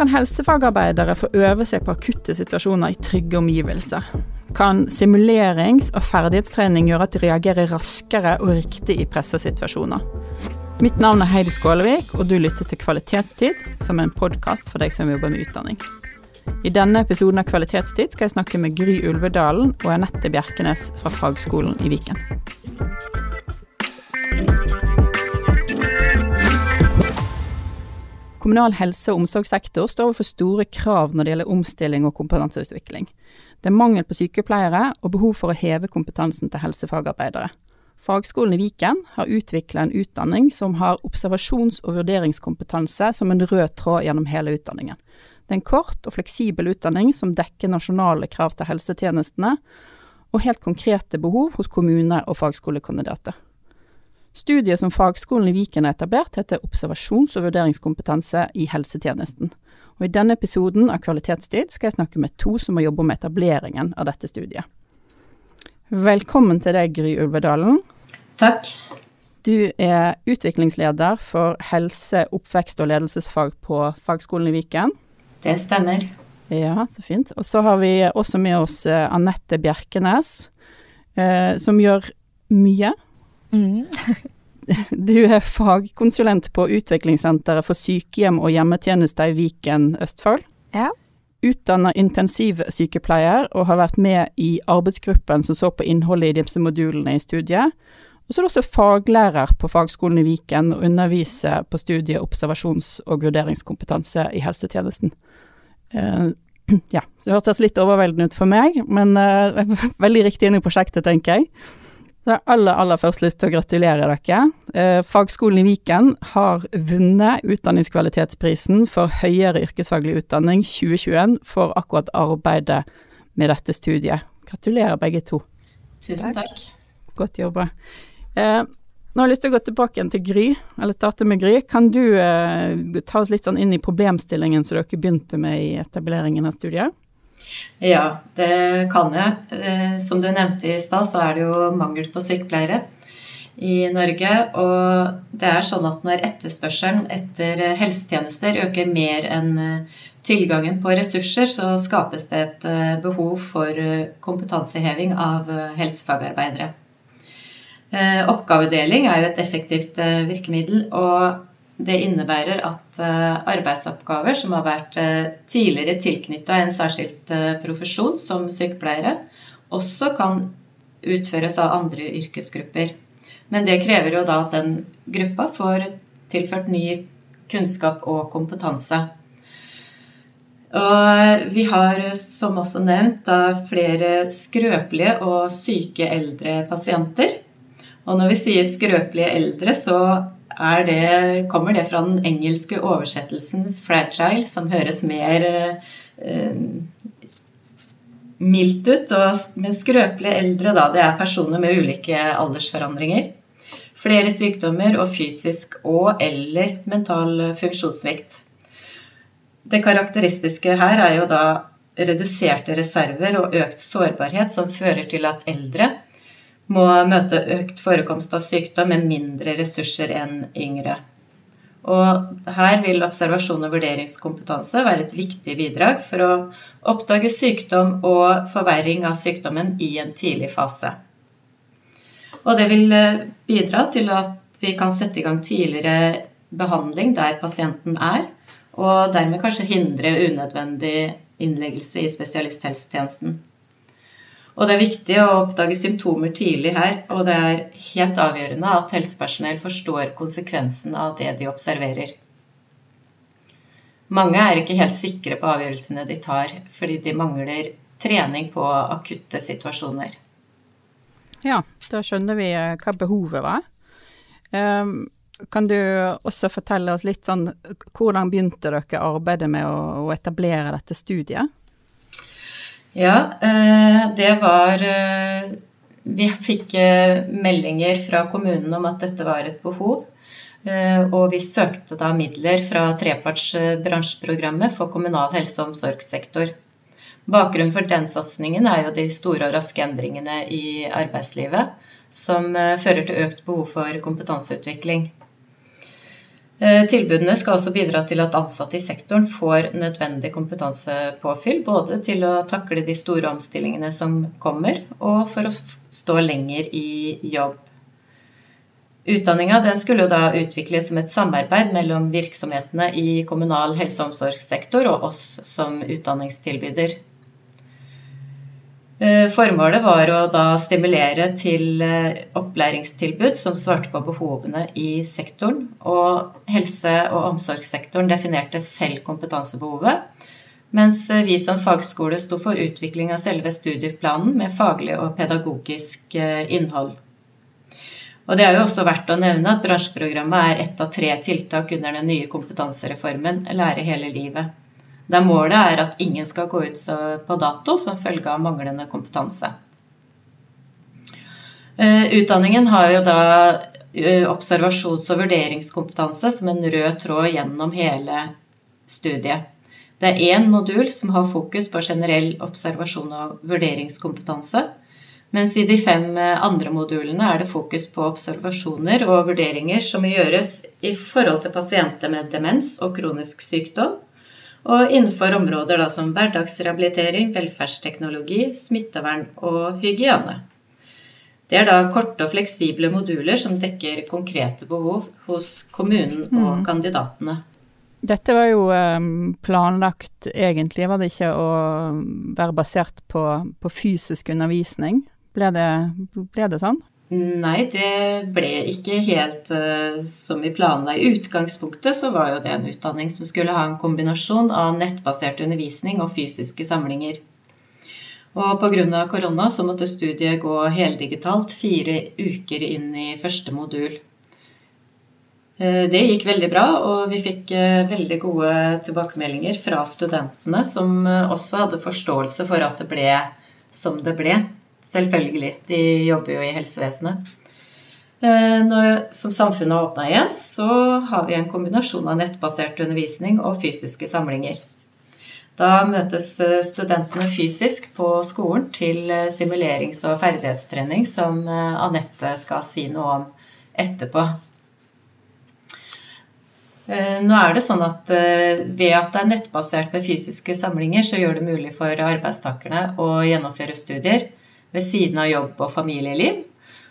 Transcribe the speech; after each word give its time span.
Kan 0.00 0.08
helsefagarbeidere 0.08 1.12
få 1.12 1.28
øve 1.36 1.66
seg 1.68 1.82
på 1.84 1.92
akutte 1.92 2.32
situasjoner 2.32 2.94
i 2.94 2.96
trygge 3.04 3.36
omgivelser? 3.36 4.06
Kan 4.56 4.86
simulerings- 4.88 5.90
og 5.92 6.06
ferdighetstrening 6.08 6.88
gjøre 6.88 7.04
at 7.04 7.12
de 7.12 7.20
reagerer 7.26 7.68
raskere 7.68 8.38
og 8.40 8.54
riktig 8.62 8.96
i 8.96 9.04
pressesituasjoner? 9.04 10.00
Mitt 10.80 10.96
navn 11.04 11.20
er 11.20 11.28
Heidi 11.28 11.52
Skålevik, 11.52 12.14
og 12.16 12.30
du 12.30 12.38
lytter 12.40 12.64
til 12.64 12.80
Kvalitetstid, 12.80 13.60
som 13.84 14.00
er 14.00 14.08
en 14.08 14.16
podkast 14.16 14.72
for 14.72 14.80
deg 14.80 14.96
som 14.96 15.12
jobber 15.12 15.34
med 15.34 15.44
utdanning. 15.44 15.76
I 16.64 16.72
denne 16.72 17.04
episoden 17.04 17.44
av 17.44 17.52
Kvalitetstid 17.52 18.16
skal 18.16 18.30
jeg 18.30 18.38
snakke 18.38 18.62
med 18.62 18.80
Gry 18.80 19.02
Ulvedalen 19.04 19.74
og 19.84 19.90
Anette 19.98 20.32
Bjerkenes 20.32 20.94
fra 21.02 21.12
Fagskolen 21.12 21.76
i 21.84 21.92
Viken. 21.92 22.16
Kommunal 28.40 28.72
helse- 28.72 29.12
og 29.12 29.22
omsorgssektor 29.22 29.88
står 29.90 30.10
overfor 30.10 30.24
store 30.24 30.64
krav 30.64 31.12
når 31.12 31.24
det 31.24 31.32
gjelder 31.34 31.50
omstilling 31.52 32.06
og 32.08 32.14
kompetanseutvikling. 32.16 33.08
Det 33.60 33.68
er 33.68 33.76
mangel 33.76 34.06
på 34.08 34.16
sykepleiere 34.16 34.94
og 35.02 35.12
behov 35.12 35.34
for 35.36 35.52
å 35.52 35.58
heve 35.60 35.90
kompetansen 35.92 36.48
til 36.48 36.62
helsefagarbeidere. 36.62 37.50
Fagskolen 38.00 38.56
i 38.56 38.60
Viken 38.62 39.02
har 39.18 39.28
utvikla 39.28 39.82
en 39.84 39.92
utdanning 39.92 40.48
som 40.50 40.78
har 40.80 40.96
observasjons- 41.04 41.82
og 41.84 41.98
vurderingskompetanse 41.98 43.12
som 43.12 43.30
en 43.30 43.44
rød 43.44 43.76
tråd 43.76 44.06
gjennom 44.06 44.24
hele 44.32 44.56
utdanningen. 44.56 44.96
Det 44.96 45.52
er 45.52 45.58
en 45.58 45.66
kort 45.66 46.08
og 46.08 46.14
fleksibel 46.16 46.72
utdanning 46.72 47.12
som 47.12 47.34
dekker 47.36 47.68
nasjonale 47.68 48.30
krav 48.30 48.56
til 48.56 48.70
helsetjenestene, 48.70 49.56
og 50.30 50.44
helt 50.46 50.62
konkrete 50.64 51.18
behov 51.18 51.58
hos 51.58 51.68
kommune- 51.68 52.22
og 52.24 52.38
fagskolekandidater. 52.38 53.34
Studiet 54.32 54.80
som 54.80 54.90
Fagskolen 54.90 55.48
i 55.48 55.52
Viken 55.52 55.84
har 55.84 55.96
etablert, 55.96 56.36
heter 56.38 56.62
Observasjons- 56.62 57.36
og 57.36 57.48
vurderingskompetanse 57.48 58.46
i 58.54 58.68
helsetjenesten. 58.70 59.50
Og 59.98 60.06
I 60.06 60.12
denne 60.14 60.36
episoden 60.38 60.88
av 60.88 61.02
Kvalitetstid 61.04 61.74
skal 61.74 61.90
jeg 61.90 61.98
snakke 61.98 62.22
med 62.22 62.36
to 62.40 62.54
som 62.62 62.78
har 62.78 62.86
jobba 62.88 63.04
med 63.08 63.18
etableringen 63.18 63.92
av 63.98 64.06
dette 64.08 64.30
studiet. 64.30 64.64
Velkommen 65.90 66.62
til 66.62 66.76
deg, 66.78 66.94
Gry 66.94 67.16
Ulvedalen. 67.18 67.82
Takk. 68.40 68.70
Du 69.42 69.72
er 69.80 70.14
utviklingsleder 70.28 71.18
for 71.20 71.58
helse, 71.72 72.26
oppvekst 72.30 72.80
og 72.80 72.90
ledelsesfag 72.92 73.54
på 73.66 73.82
Fagskolen 74.04 74.52
i 74.52 74.54
Viken. 74.60 74.94
Det 75.42 75.56
stemmer. 75.58 76.06
Ja, 76.52 76.86
så 76.94 77.02
fint. 77.02 77.32
Og 77.36 77.46
så 77.46 77.62
har 77.66 77.78
vi 77.82 77.92
også 78.08 78.38
med 78.38 78.58
oss 78.60 78.84
eh, 78.86 79.06
Anette 79.10 79.58
Bjerkenes, 79.62 80.50
eh, 81.16 81.56
som 81.62 81.80
gjør 81.80 82.08
mye. 82.54 82.92
Mm. 83.52 83.86
du 85.10 85.16
er 85.24 85.42
fagkonsulent 85.44 86.50
på 86.56 86.66
Utviklingssenteret 86.78 87.66
for 87.66 87.78
sykehjem 87.78 88.40
og 88.40 88.52
hjemmetjenester 88.54 89.32
i 89.32 89.38
Viken, 89.38 89.94
Østfold. 90.02 90.44
Ja. 90.76 90.90
Utdanna 91.40 91.92
intensivsykepleier 91.96 93.48
og 93.56 93.66
har 93.70 93.80
vært 93.80 93.96
med 93.98 94.34
i 94.36 94.58
arbeidsgruppen 94.68 95.44
som 95.46 95.56
så 95.56 95.70
på 95.72 95.86
innholdet 95.88 96.34
i 96.34 96.42
disse 96.42 96.60
modulene 96.60 97.16
i 97.16 97.22
studiet. 97.22 97.72
Og 98.30 98.34
så 98.34 98.40
er 98.40 98.44
du 98.44 98.50
også 98.50 98.62
faglærer 98.62 99.56
på 99.58 99.68
Fagskolen 99.72 100.20
i 100.20 100.26
Viken 100.28 100.74
og 100.76 100.84
underviser 100.86 101.64
på 101.66 101.80
studiet 101.80 102.20
observasjons- 102.22 103.00
og 103.06 103.24
vurderingskompetanse 103.24 104.28
i 104.36 104.42
helsetjenesten. 104.44 105.10
Uh, 105.96 106.30
ja, 106.94 107.02
det 107.24 107.34
hørtes 107.34 107.58
litt 107.58 107.80
overveldende 107.82 108.28
ut 108.30 108.36
for 108.38 108.46
meg, 108.46 108.78
men 108.86 109.16
uh, 109.18 109.58
veldig 110.04 110.22
riktig 110.28 110.46
inn 110.46 110.60
i 110.60 110.62
prosjektet, 110.62 111.08
tenker 111.08 111.40
jeg. 111.40 111.48
Så 112.30 112.36
jeg 112.36 112.42
har 112.46 112.52
aller, 112.54 112.76
aller 112.78 112.98
først 113.02 113.22
lyst 113.24 113.40
til 113.42 113.48
å 113.48 113.54
gratulere 113.56 114.06
dere. 114.06 114.36
Uh, 114.70 115.00
Fagskolen 115.02 115.64
i 115.64 115.64
Viken 115.66 116.12
har 116.30 116.62
vunnet 116.70 117.42
Utdanningskvalitetsprisen 117.42 118.84
for 118.86 119.10
høyere 119.24 119.64
yrkesfaglig 119.66 120.12
utdanning 120.20 120.62
2021 120.62 121.40
for 121.42 121.74
akkurat 121.80 122.12
arbeidet 122.14 122.84
med 123.34 123.50
dette 123.50 123.74
studiet. 123.74 124.22
Gratulerer 124.46 124.94
begge 125.02 125.24
to. 125.26 125.40
Tusen 125.98 126.36
takk. 126.38 126.54
Godt 127.18 127.42
jobba. 127.42 127.66
Eh, 128.38 128.62
nå 128.62 129.18
har 129.18 129.26
jeg 129.26 129.34
lyst 129.34 129.42
til 129.42 129.50
å 129.50 129.56
gå 129.56 129.64
tilbake 129.66 130.06
til 130.14 130.24
Gry, 130.30 130.46
eller 130.78 130.94
starte 130.94 131.26
med 131.26 131.42
Gry. 131.42 131.56
Kan 131.66 131.90
du 131.90 132.04
eh, 132.14 132.78
ta 133.10 133.24
oss 133.24 133.34
litt 133.34 133.50
sånn 133.50 133.58
inn 133.58 133.74
i 133.74 133.82
problemstillingen 133.82 134.62
som 134.62 134.78
dere 134.78 134.86
begynte 135.02 135.34
med 135.34 135.58
i 135.66 135.70
etableringen 135.82 136.46
av 136.46 136.54
studiet? 136.62 136.94
Ja, 137.80 138.20
det 138.36 138.88
kan 138.92 139.14
jeg. 139.16 139.36
Eh, 139.56 139.96
som 140.02 140.20
du 140.20 140.28
nevnte 140.30 140.74
i 140.74 140.80
stad, 140.80 141.06
så 141.08 141.22
er 141.24 141.36
det 141.36 141.46
jo 141.46 141.70
mangel 141.76 142.10
på 142.12 142.22
sykepleiere 142.24 142.82
i 143.56 143.88
Norge. 143.92 144.34
Og 144.60 145.38
det 145.40 145.48
er 145.48 145.64
sånn 145.64 145.88
at 145.88 146.04
når 146.06 146.26
etterspørselen 146.28 147.06
etter 147.12 147.64
helsetjenester 147.80 148.60
øker 148.66 148.92
mer 148.92 149.28
enn 149.38 149.50
eh, 149.64 150.02
tilgangen 150.26 150.82
på 150.84 150.92
ressurser, 150.92 151.48
så 151.48 151.72
skapes 151.80 152.28
det 152.32 152.44
et 152.44 152.68
eh, 152.68 152.92
behov 153.00 153.40
for 153.40 153.80
kompetanseheving 154.20 155.16
av 155.16 155.48
helsefagarbeidere. 155.80 156.74
Eh, 157.90 158.22
oppgavedeling 158.30 159.08
er 159.10 159.18
jo 159.18 159.28
et 159.32 159.38
effektivt 159.42 159.98
eh, 159.98 160.22
virkemiddel, 160.28 160.84
og 160.94 161.46
det 161.86 161.98
innebærer 162.06 162.62
at 162.66 163.00
eh, 163.02 163.36
arbeidsoppgaver 163.54 164.36
som 164.36 164.54
har 164.56 164.66
vært 164.66 164.98
tidligere 165.50 165.98
tilknytta 166.02 166.58
en 166.60 166.74
særskilt 166.74 167.32
profesjon, 167.62 168.18
som 168.20 168.48
sykepleiere, 168.52 169.16
også 169.70 170.14
kan 170.18 170.48
utføres 171.00 171.56
av 171.62 171.76
andre 171.78 172.10
yrkesgrupper. 172.20 172.92
Men 173.50 173.66
det 173.66 173.80
krever 173.84 174.14
jo 174.18 174.26
da 174.26 174.42
at 174.44 174.54
den 174.54 174.74
gruppa 175.10 175.48
får 175.54 175.86
tilført 176.30 176.68
ny 176.70 176.84
kunnskap 177.50 178.04
og 178.08 178.28
kompetanse. 178.34 179.00
Og 180.70 181.46
vi 181.50 181.64
har, 181.66 181.98
som 182.14 182.60
også 182.62 182.84
nevnt, 182.84 183.26
flere 183.70 184.28
skrøpelige 184.30 185.16
og 185.26 185.48
syke 185.50 186.06
eldre 186.06 186.60
pasienter. 186.70 187.40
Og 188.06 188.18
når 188.18 188.30
vi 188.30 188.38
sier 188.38 188.68
skrøpelige 188.68 189.32
eldre, 189.34 189.74
så 189.74 189.96
det, 190.60 191.48
kommer 191.48 191.72
det 191.72 191.86
fra 191.88 192.02
den 192.04 192.24
engelske 192.24 192.80
oversettelsen 192.80 193.70
'fragile', 193.72 194.46
som 194.46 194.70
høres 194.70 195.02
mer 195.02 195.46
eh, 195.46 196.56
mildt 198.38 198.88
ut. 198.88 199.12
Og 199.12 199.60
med 199.62 199.76
skrøpelige 199.76 200.36
eldre, 200.42 200.74
da, 200.76 200.88
det 200.92 201.02
er 201.04 201.18
personer 201.18 201.62
med 201.62 201.78
ulike 201.78 202.16
aldersforandringer. 202.16 203.32
Flere 204.00 204.30
sykdommer 204.32 204.96
og 205.00 205.10
fysisk 205.12 205.78
og 205.84 206.22
eller 206.22 206.78
mental 206.84 207.54
funksjonssvikt. 207.56 208.42
Det 209.70 209.82
karakteristiske 209.84 210.76
her 210.76 211.02
er 211.04 211.18
jo 211.20 211.26
da 211.28 211.42
reduserte 212.00 212.76
reserver 212.78 213.36
og 213.40 213.54
økt 213.54 213.80
sårbarhet 213.80 214.52
som 214.52 214.70
fører 214.72 215.04
til 215.10 215.26
at 215.28 215.44
eldre 215.50 215.90
må 216.70 216.86
møte 217.10 217.42
økt 217.58 217.80
forekomst 217.82 218.34
av 218.36 218.42
sykdom 218.44 218.92
med 218.92 219.06
mindre 219.10 219.56
ressurser 219.58 220.12
enn 220.14 220.44
yngre. 220.54 220.96
Og 221.90 222.50
her 222.56 222.82
vil 222.84 223.02
observasjon 223.02 223.64
og 223.64 223.72
vurderingskompetanse 223.72 224.82
være 224.84 225.06
et 225.06 225.14
viktig 225.16 225.54
bidrag 225.56 226.02
for 226.06 226.24
å 226.24 226.32
oppdage 226.92 227.30
sykdom 227.32 228.02
og 228.04 228.50
forverring 228.52 229.06
av 229.08 229.16
sykdommen 229.18 229.78
i 229.80 229.94
en 230.02 230.12
tidlig 230.16 230.52
fase. 230.52 230.92
Og 232.44 232.52
det 232.56 232.68
vil 232.70 232.92
eh, 232.92 233.24
bidra 233.48 233.86
til 233.92 234.12
at 234.12 234.60
vi 234.60 234.74
kan 234.76 234.92
sette 234.92 235.20
i 235.20 235.24
gang 235.24 235.40
tidligere 235.44 236.26
behandling 236.50 237.14
der 237.16 237.40
pasienten 237.40 237.96
er, 237.96 238.28
og 238.76 239.12
dermed 239.14 239.40
kanskje 239.42 239.68
hindre 239.68 240.12
unødvendig 240.28 241.14
innleggelse 241.40 242.04
i 242.04 242.12
spesialisthelsetjenesten. 242.12 243.38
Og 244.58 244.66
det 244.66 244.74
er 244.74 244.82
viktig 244.82 245.18
å 245.22 245.28
oppdage 245.44 245.76
symptomer 245.78 246.32
tidlig 246.36 246.72
her, 246.76 247.04
og 247.12 247.22
det 247.28 247.36
er 247.36 247.60
helt 247.94 248.18
avgjørende 248.20 248.72
at 248.80 248.96
helsepersonell 248.96 249.60
forstår 249.62 250.10
konsekvensen 250.18 250.96
av 250.98 251.14
det 251.20 251.36
de 251.38 251.48
observerer. 251.50 252.16
Mange 254.10 254.42
er 254.42 254.58
ikke 254.58 254.78
helt 254.80 254.96
sikre 254.96 255.38
på 255.38 255.46
avgjørelsene 255.46 256.04
de 256.08 256.18
tar, 256.22 256.50
fordi 256.74 256.98
de 257.04 257.14
mangler 257.14 257.70
trening 258.02 258.50
på 258.50 258.64
akutte 258.66 259.38
situasjoner. 259.40 260.16
Ja, 261.46 261.62
da 261.88 262.02
skjønner 262.04 262.36
vi 262.36 262.50
eh, 262.52 262.74
hva 262.80 262.94
behovet 262.96 263.44
var. 263.44 263.64
Um, 264.50 265.08
kan 265.48 265.68
du 265.70 265.78
også 266.26 266.50
fortelle 266.52 266.92
oss 266.92 267.04
litt 267.06 267.24
sånn 267.24 267.46
hvordan 267.96 268.32
begynte 268.32 268.66
dere 268.66 269.00
arbeidet 269.00 269.48
med 269.48 269.64
å 269.64 270.10
etablere 270.12 270.74
dette 270.74 270.96
studiet? 270.98 271.54
Ja, 272.92 273.32
eh, 273.40 274.14
det 274.16 274.38
var 274.42 274.82
eh, 274.82 275.52
Vi 276.02 276.28
fikk 276.28 276.74
eh, 276.74 277.26
meldinger 277.28 277.96
fra 278.06 278.24
kommunen 278.30 278.74
om 278.74 278.86
at 278.88 279.00
dette 279.04 279.26
var 279.26 279.46
et 279.46 279.62
behov. 279.62 280.06
Og 280.60 281.30
vi 281.32 281.38
søkte 281.40 281.96
da 281.96 282.10
midler 282.12 282.60
fra 282.60 282.82
treparts 283.00 283.54
bransjeprogrammet 283.80 284.74
for 284.76 284.90
kommunal 284.92 285.30
helse- 285.32 285.62
og 285.62 285.70
omsorgssektor. 285.70 286.50
Bakgrunnen 287.24 287.72
for 287.72 287.88
den 287.88 288.04
satsingen 288.04 288.68
er 288.68 288.82
jo 288.84 288.92
de 288.92 289.06
store 289.08 289.48
og 289.48 289.54
raske 289.56 289.80
endringene 289.80 290.42
i 290.52 290.84
arbeidslivet 290.84 291.72
som 292.12 292.52
fører 292.52 293.08
til 293.08 293.22
økt 293.24 293.40
behov 293.46 293.72
for 293.72 294.02
kompetanseutvikling. 294.04 295.08
Eh, 296.60 296.82
tilbudene 296.86 297.32
skal 297.40 297.56
også 297.56 297.72
bidra 297.72 298.02
til 298.04 298.20
at 298.20 298.34
ansatte 298.36 298.76
i 298.76 298.84
sektoren 298.84 299.24
får 299.32 299.70
nødvendig 299.80 300.28
kompetansepåfyll, 300.34 301.62
både 301.64 301.96
til 302.04 302.26
å 302.28 302.34
takle 302.48 302.82
de 302.84 302.96
store 303.00 303.30
omstillingene 303.32 303.88
som 303.96 304.18
kommer, 304.42 304.82
og 305.00 305.30
for 305.32 305.48
å 305.48 305.54
stå 305.54 306.18
lenger 306.20 306.68
i 306.76 307.16
jobb. 307.32 307.56
Utdanninga 309.08 309.62
skulle 309.80 310.04
da 310.12 310.34
utvikles 310.36 310.90
som 310.90 310.98
et 311.00 311.08
samarbeid 311.08 311.72
mellom 311.72 312.10
virksomhetene 312.12 312.90
i 312.92 313.22
kommunal 313.24 313.72
helse- 313.80 314.04
og 314.04 314.12
omsorgssektor 314.12 314.84
og 314.90 315.08
oss 315.08 315.22
som 315.48 315.80
utdanningstilbyder. 315.80 316.98
Eh, 319.00 319.30
formålet 319.32 319.80
var 319.80 320.10
å 320.12 320.16
da 320.28 320.58
stimulere 320.60 321.30
til 321.32 321.80
eh, 321.80 322.18
opplæringstilbud 322.36 323.38
som 323.38 323.54
svarte 323.56 323.88
på 323.88 324.02
behovene 324.04 324.66
i 324.76 325.00
sektoren. 325.08 325.70
Og 325.88 326.34
helse- 326.52 327.06
og 327.08 327.30
omsorgssektoren 327.30 328.10
definerte 328.12 328.60
selv 328.60 329.00
kompetansebehovet. 329.06 330.04
Mens 330.76 331.00
eh, 331.08 331.24
vi 331.24 331.40
som 331.40 331.62
fagskole 331.64 332.20
sto 332.20 332.36
for 332.44 332.60
utvikling 332.60 333.14
av 333.16 333.24
selve 333.24 333.54
studieplanen 333.56 334.36
med 334.36 334.52
faglig 334.60 334.98
og 335.00 335.16
pedagogisk 335.16 336.20
innhold. 336.20 336.98
Og 338.28 338.36
Det 338.36 338.44
er 338.44 338.52
jo 338.52 338.66
også 338.66 338.84
verdt 338.84 339.08
å 339.10 339.16
nevne 339.18 339.56
at 339.56 339.64
bransjeprogrammet 339.64 340.50
er 340.52 340.66
ett 340.68 340.84
av 340.84 340.92
tre 340.92 341.16
tiltak 341.24 341.72
under 341.72 341.96
den 341.96 342.12
nye 342.12 342.28
kompetansereformen 342.28 343.46
Lære 343.48 343.88
hele 343.88 344.12
livet 344.12 344.59
der 345.10 345.24
målet 345.26 345.58
er 345.58 345.82
at 345.82 345.98
ingen 346.02 346.26
skal 346.26 346.48
gå 346.50 346.62
ut 346.68 346.84
på 347.26 347.40
dato 347.40 347.76
som 347.78 347.98
følge 347.98 348.30
av 348.30 348.40
manglende 348.42 348.86
kompetanse. 348.90 349.50
Eh, 351.80 352.14
utdanningen 352.14 352.66
har 352.66 352.90
jo 352.92 353.00
da 353.04 353.20
eh, 353.92 354.26
observasjons- 354.28 355.10
og 355.10 355.22
vurderingskompetanse 355.22 356.30
som 356.34 356.50
en 356.52 356.60
rød 356.70 356.98
tråd 357.00 357.30
gjennom 357.32 357.72
hele 357.72 358.26
studiet. 358.86 359.48
Det 360.00 360.10
er 360.10 360.36
én 360.36 360.46
modul 360.52 360.90
som 360.92 361.14
har 361.14 361.24
fokus 361.28 361.70
på 361.72 361.80
generell 361.84 362.34
observasjon 362.40 363.14
og 363.16 363.40
vurderingskompetanse, 363.48 364.62
mens 365.30 365.56
i 365.56 365.64
de 365.64 365.78
fem 365.80 366.04
eh, 366.18 366.44
andre 366.44 366.70
modulene 366.74 367.32
er 367.32 367.42
det 367.42 367.48
fokus 367.48 367.88
på 367.94 368.04
observasjoner 368.10 369.06
og 369.08 369.32
vurderinger 369.32 369.80
som 369.80 370.04
gjøres 370.04 370.52
i 370.84 370.92
forhold 370.94 371.42
til 371.46 371.54
pasienter 371.56 372.12
med 372.12 372.28
demens 372.32 372.76
og 372.84 372.92
kronisk 373.00 373.40
sykdom, 373.46 373.96
og 374.68 374.92
innenfor 374.92 375.34
områder 375.38 375.80
da, 375.80 375.88
som 375.92 376.12
hverdagsrehabilitering, 376.16 377.32
velferdsteknologi, 377.36 378.50
smittevern 378.56 379.26
og 379.40 379.80
hygiene. 379.82 380.40
Det 381.50 381.58
er 381.58 381.66
da 381.66 381.80
korte 381.90 382.26
og 382.26 382.30
fleksible 382.30 382.92
moduler 382.92 383.38
som 383.40 383.56
dekker 383.58 384.04
konkrete 384.10 384.68
behov 384.70 385.08
hos 385.26 385.48
kommunen 385.74 386.28
og 386.28 386.60
mm. 386.60 386.66
kandidatene. 386.66 387.40
Dette 388.00 388.32
var 388.36 388.46
jo 388.48 388.68
um, 388.70 389.32
planlagt 389.44 390.30
egentlig, 390.30 390.86
var 390.88 391.00
det 391.00 391.10
ikke 391.10 391.32
å 391.36 391.48
være 392.38 392.54
basert 392.56 393.02
på, 393.12 393.24
på 393.60 393.72
fysisk 393.72 394.30
undervisning? 394.32 395.02
Ble 395.36 395.50
det, 395.52 395.66
ble 396.32 396.48
det 396.52 396.62
sånn? 396.62 396.78
Nei, 397.10 397.64
det 397.66 398.30
ble 398.30 398.50
ikke 398.70 399.00
helt 399.02 399.48
uh, 399.50 399.96
som 400.06 400.44
vi 400.44 400.52
planla. 400.54 400.94
I 400.94 401.08
utgangspunktet 401.10 401.96
så 401.98 402.12
var 402.14 402.28
jo 402.30 402.42
det 402.44 402.52
en 402.54 402.68
utdanning 402.70 403.08
som 403.10 403.26
skulle 403.26 403.54
ha 403.56 403.64
en 403.66 403.80
kombinasjon 403.82 404.52
av 404.54 404.76
nettbasert 404.78 405.42
undervisning 405.42 405.98
og 406.04 406.12
fysiske 406.14 406.62
samlinger. 406.68 407.18
Og 408.38 408.62
pga. 408.62 409.00
korona 409.10 409.48
så 409.50 409.66
måtte 409.66 409.90
studiet 409.90 410.38
gå 410.38 410.60
heldigitalt 410.70 411.50
fire 411.50 411.96
uker 412.14 412.62
inn 412.68 412.94
i 412.94 413.08
første 413.18 413.56
modul. 413.58 413.98
Uh, 415.58 415.90
det 415.90 416.04
gikk 416.06 416.28
veldig 416.30 416.52
bra, 416.54 416.64
og 416.78 417.10
vi 417.10 417.18
fikk 417.26 417.50
uh, 417.58 417.90
veldig 417.90 418.20
gode 418.22 418.54
tilbakemeldinger 418.86 419.58
fra 419.58 419.82
studentene, 419.82 420.62
som 420.62 421.02
også 421.10 421.66
hadde 421.66 421.82
forståelse 421.82 422.46
for 422.46 422.70
at 422.70 422.78
det 422.78 422.86
ble 422.94 423.10
som 423.74 423.98
det 423.98 424.14
ble. 424.14 424.38
Selvfølgelig. 424.82 425.54
De 425.68 425.80
jobber 426.06 426.38
jo 426.38 426.46
i 426.46 426.54
helsevesenet. 426.56 427.36
Eh, 428.20 428.66
når, 428.66 429.06
som 429.16 429.32
samfunnet 429.32 429.72
har 429.72 429.86
åpna 429.86 430.08
igjen, 430.08 430.32
så 430.38 430.66
har 431.08 431.24
vi 431.26 431.38
en 431.38 431.48
kombinasjon 431.48 432.08
av 432.08 432.18
nettbasert 432.20 432.80
undervisning 432.84 433.38
og 433.40 433.62
fysiske 433.62 434.08
samlinger. 434.10 434.58
Da 435.56 435.86
møtes 435.88 436.34
eh, 436.44 436.58
studentene 436.64 437.24
fysisk 437.32 437.88
på 437.96 438.10
skolen 438.28 438.68
til 438.76 439.08
eh, 439.08 439.30
simulerings- 439.32 440.04
og 440.08 440.20
ferdighetstrening, 440.20 441.06
som 441.08 441.46
Anette 441.48 442.34
skal 442.40 442.64
si 442.66 442.90
noe 442.92 443.16
om 443.16 443.26
etterpå. 443.72 444.28
Nå 446.90 447.34
er 447.38 447.52
det 447.54 447.60
sånn 447.62 447.84
at 447.86 448.08
Ved 448.10 448.94
at 448.96 449.12
det 449.14 449.20
er 449.20 449.28
nettbasert 449.28 449.92
med 449.94 450.02
fysiske 450.02 450.56
samlinger, 450.58 451.04
så 451.06 451.20
gjør 451.20 451.36
det 451.38 451.44
mulig 451.46 451.70
for 451.76 452.02
arbeidstakerne 452.02 452.96
å 452.98 453.20
gjennomføre 453.22 453.76
studier 453.78 454.24
ved 454.70 454.84
siden 454.86 455.18
av 455.18 455.28
jobb 455.30 455.60
og 455.60 455.72
familieliv. 455.74 456.44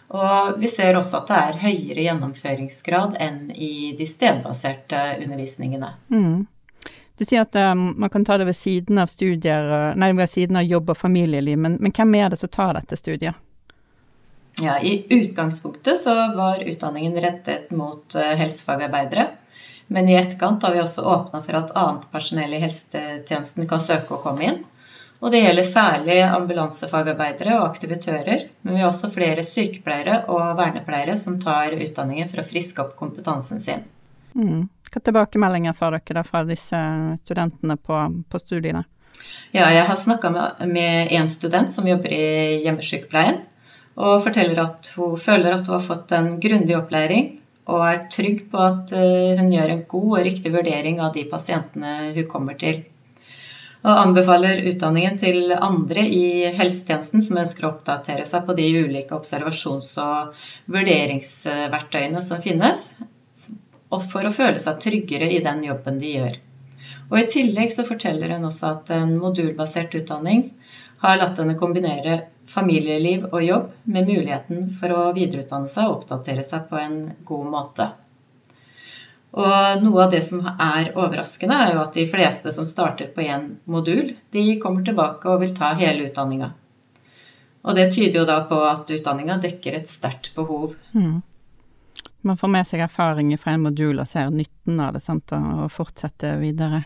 Og 0.10 0.56
vi 0.58 0.68
ser 0.68 0.98
også 0.98 1.20
at 1.20 1.28
det 1.30 1.40
er 1.40 1.60
høyere 1.64 2.06
gjennomføringsgrad 2.08 3.20
enn 3.22 3.52
i 3.54 3.92
de 3.98 4.08
stedbaserte 4.10 5.02
undervisningene. 5.20 5.92
Mm. 6.10 6.48
Du 7.20 7.26
sier 7.28 7.44
at 7.44 7.56
um, 7.60 7.92
man 8.00 8.10
kan 8.10 8.24
ta 8.26 8.40
det 8.40 8.48
ved 8.48 8.58
siden 8.58 8.98
av 8.98 9.12
studier, 9.12 9.94
nei, 10.00 10.14
ved 10.18 10.32
siden 10.32 10.58
av 10.58 10.66
jobb 10.66 10.94
og 10.94 10.98
familieliv, 10.98 11.60
men, 11.60 11.76
men 11.84 11.94
hvem 11.94 12.16
er 12.16 12.32
det 12.32 12.40
som 12.42 12.50
tar 12.50 12.74
dette 12.80 12.98
studiet? 12.98 13.38
Ja, 14.60 14.80
I 14.80 15.06
utgangspunktet 15.10 16.00
så 16.00 16.16
var 16.36 16.64
utdanningen 16.64 17.20
rettet 17.22 17.70
mot 17.76 18.16
uh, 18.16 18.34
helsefagarbeidere. 18.40 19.28
Men 19.92 20.10
i 20.10 20.16
etterkant 20.18 20.64
har 20.64 20.74
vi 20.74 20.82
også 20.82 21.02
åpna 21.02 21.42
for 21.42 21.58
at 21.58 21.72
annet 21.78 22.10
personell 22.12 22.54
i 22.54 22.62
helsetjenesten 22.62 23.70
kan 23.70 23.82
søke 23.82 24.18
å 24.18 24.24
komme 24.24 24.46
inn. 24.46 24.60
Og 25.20 25.34
det 25.34 25.42
gjelder 25.44 25.68
særlig 25.68 26.18
ambulansefagarbeidere 26.24 27.58
og 27.60 27.66
aktivitører. 27.68 28.46
Men 28.64 28.76
vi 28.76 28.82
har 28.82 28.92
også 28.92 29.10
flere 29.12 29.44
sykepleiere 29.44 30.22
og 30.32 30.54
vernepleiere 30.60 31.16
som 31.20 31.40
tar 31.44 31.76
utdanningen 31.76 32.30
for 32.32 32.40
å 32.40 32.48
friske 32.48 32.84
opp 32.84 32.94
kompetansen 33.00 33.60
sin. 33.60 33.84
Mm. 34.34 34.70
Hva 34.90 35.02
tilbakemeldinger 35.04 35.76
får 35.78 35.98
dere 35.98 36.22
da 36.22 36.24
fra 36.26 36.46
disse 36.48 36.80
studentene 37.26 37.76
på, 37.78 38.00
på 38.32 38.42
studiene? 38.42 38.86
Ja, 39.52 39.68
jeg 39.74 39.84
har 39.90 39.98
snakka 40.00 40.32
med 40.32 41.12
én 41.12 41.28
student 41.28 41.72
som 41.74 41.88
jobber 41.88 42.14
i 42.16 42.62
hjemmesykepleien, 42.64 43.42
og 44.00 44.22
forteller 44.24 44.62
at 44.64 44.94
hun 44.96 45.18
føler 45.20 45.58
at 45.58 45.68
hun 45.68 45.76
har 45.76 45.84
fått 45.84 46.14
en 46.16 46.38
grundig 46.40 46.78
opplæring 46.78 47.34
og 47.70 47.84
er 47.86 48.06
trygg 48.10 48.46
på 48.50 48.62
at 48.64 48.94
eh, 48.96 49.36
hun 49.38 49.52
gjør 49.54 49.74
en 49.74 49.84
god 49.92 50.14
og 50.14 50.24
riktig 50.26 50.54
vurdering 50.54 51.02
av 51.04 51.12
de 51.14 51.26
pasientene 51.30 52.14
hun 52.16 52.30
kommer 52.32 52.58
til 52.58 52.80
og 53.80 53.96
anbefaler 53.96 54.66
utdanningen 54.74 55.16
til 55.22 55.54
andre 55.56 56.04
i 56.04 56.50
helsetjenesten 56.58 57.24
som 57.24 57.40
ønsker 57.40 57.66
å 57.66 57.72
oppdatere 57.74 58.26
seg 58.28 58.44
på 58.48 58.56
de 58.58 58.66
ulike 58.82 59.16
observasjons- 59.16 59.94
og 60.04 60.36
vurderingsverktøyene 60.74 62.24
som 62.26 62.44
finnes, 62.44 62.84
og 63.90 64.04
for 64.12 64.28
å 64.28 64.34
føle 64.36 64.60
seg 64.62 64.82
tryggere 64.84 65.32
i 65.32 65.40
den 65.46 65.64
jobben 65.66 65.98
de 66.02 66.12
gjør. 66.18 66.36
Og 67.10 67.22
I 67.22 67.30
tillegg 67.32 67.72
så 67.74 67.88
forteller 67.88 68.36
hun 68.36 68.50
også 68.50 68.74
at 68.76 68.92
en 68.94 69.16
modulbasert 69.22 69.96
utdanning 69.98 70.50
har 71.02 71.18
latt 71.22 71.40
henne 71.40 71.56
kombinere 71.58 72.20
familieliv 72.50 73.30
og 73.32 73.42
jobb 73.46 73.72
med 73.96 74.10
muligheten 74.10 74.68
for 74.76 74.94
å 74.94 75.08
videreutdanne 75.16 75.72
seg 75.72 75.88
og 75.88 76.02
oppdatere 76.02 76.44
seg 76.46 76.68
på 76.70 76.78
en 76.82 77.02
god 77.26 77.50
måte. 77.56 77.90
Og 79.38 79.84
noe 79.84 80.06
av 80.06 80.14
det 80.14 80.24
som 80.26 80.42
er 80.50 80.90
overraskende, 80.96 81.54
er 81.54 81.76
jo 81.76 81.84
at 81.84 81.94
de 81.94 82.08
fleste 82.10 82.54
som 82.56 82.66
starter 82.66 83.12
på 83.14 83.28
én 83.28 83.46
modul, 83.70 84.16
de 84.34 84.46
kommer 84.62 84.86
tilbake 84.86 85.30
og 85.30 85.44
vil 85.44 85.54
ta 85.56 85.76
hele 85.78 86.08
utdanninga. 86.10 86.50
Og 87.70 87.76
det 87.78 87.92
tyder 87.94 88.22
jo 88.22 88.28
da 88.28 88.40
på 88.50 88.58
at 88.66 88.90
utdanninga 88.90 89.38
dekker 89.44 89.78
et 89.78 89.92
sterkt 89.92 90.32
behov. 90.36 90.74
Mm. 90.96 91.20
Man 92.26 92.38
får 92.40 92.52
med 92.52 92.68
seg 92.68 92.82
erfaringer 92.84 93.40
fra 93.40 93.54
en 93.54 93.68
modul 93.68 94.02
og 94.02 94.08
ser 94.10 94.32
nytten 94.34 94.80
av 94.82 94.96
det, 94.96 95.04
sant, 95.06 95.32
og 95.36 95.70
fortsetter 95.72 96.40
videre. 96.42 96.84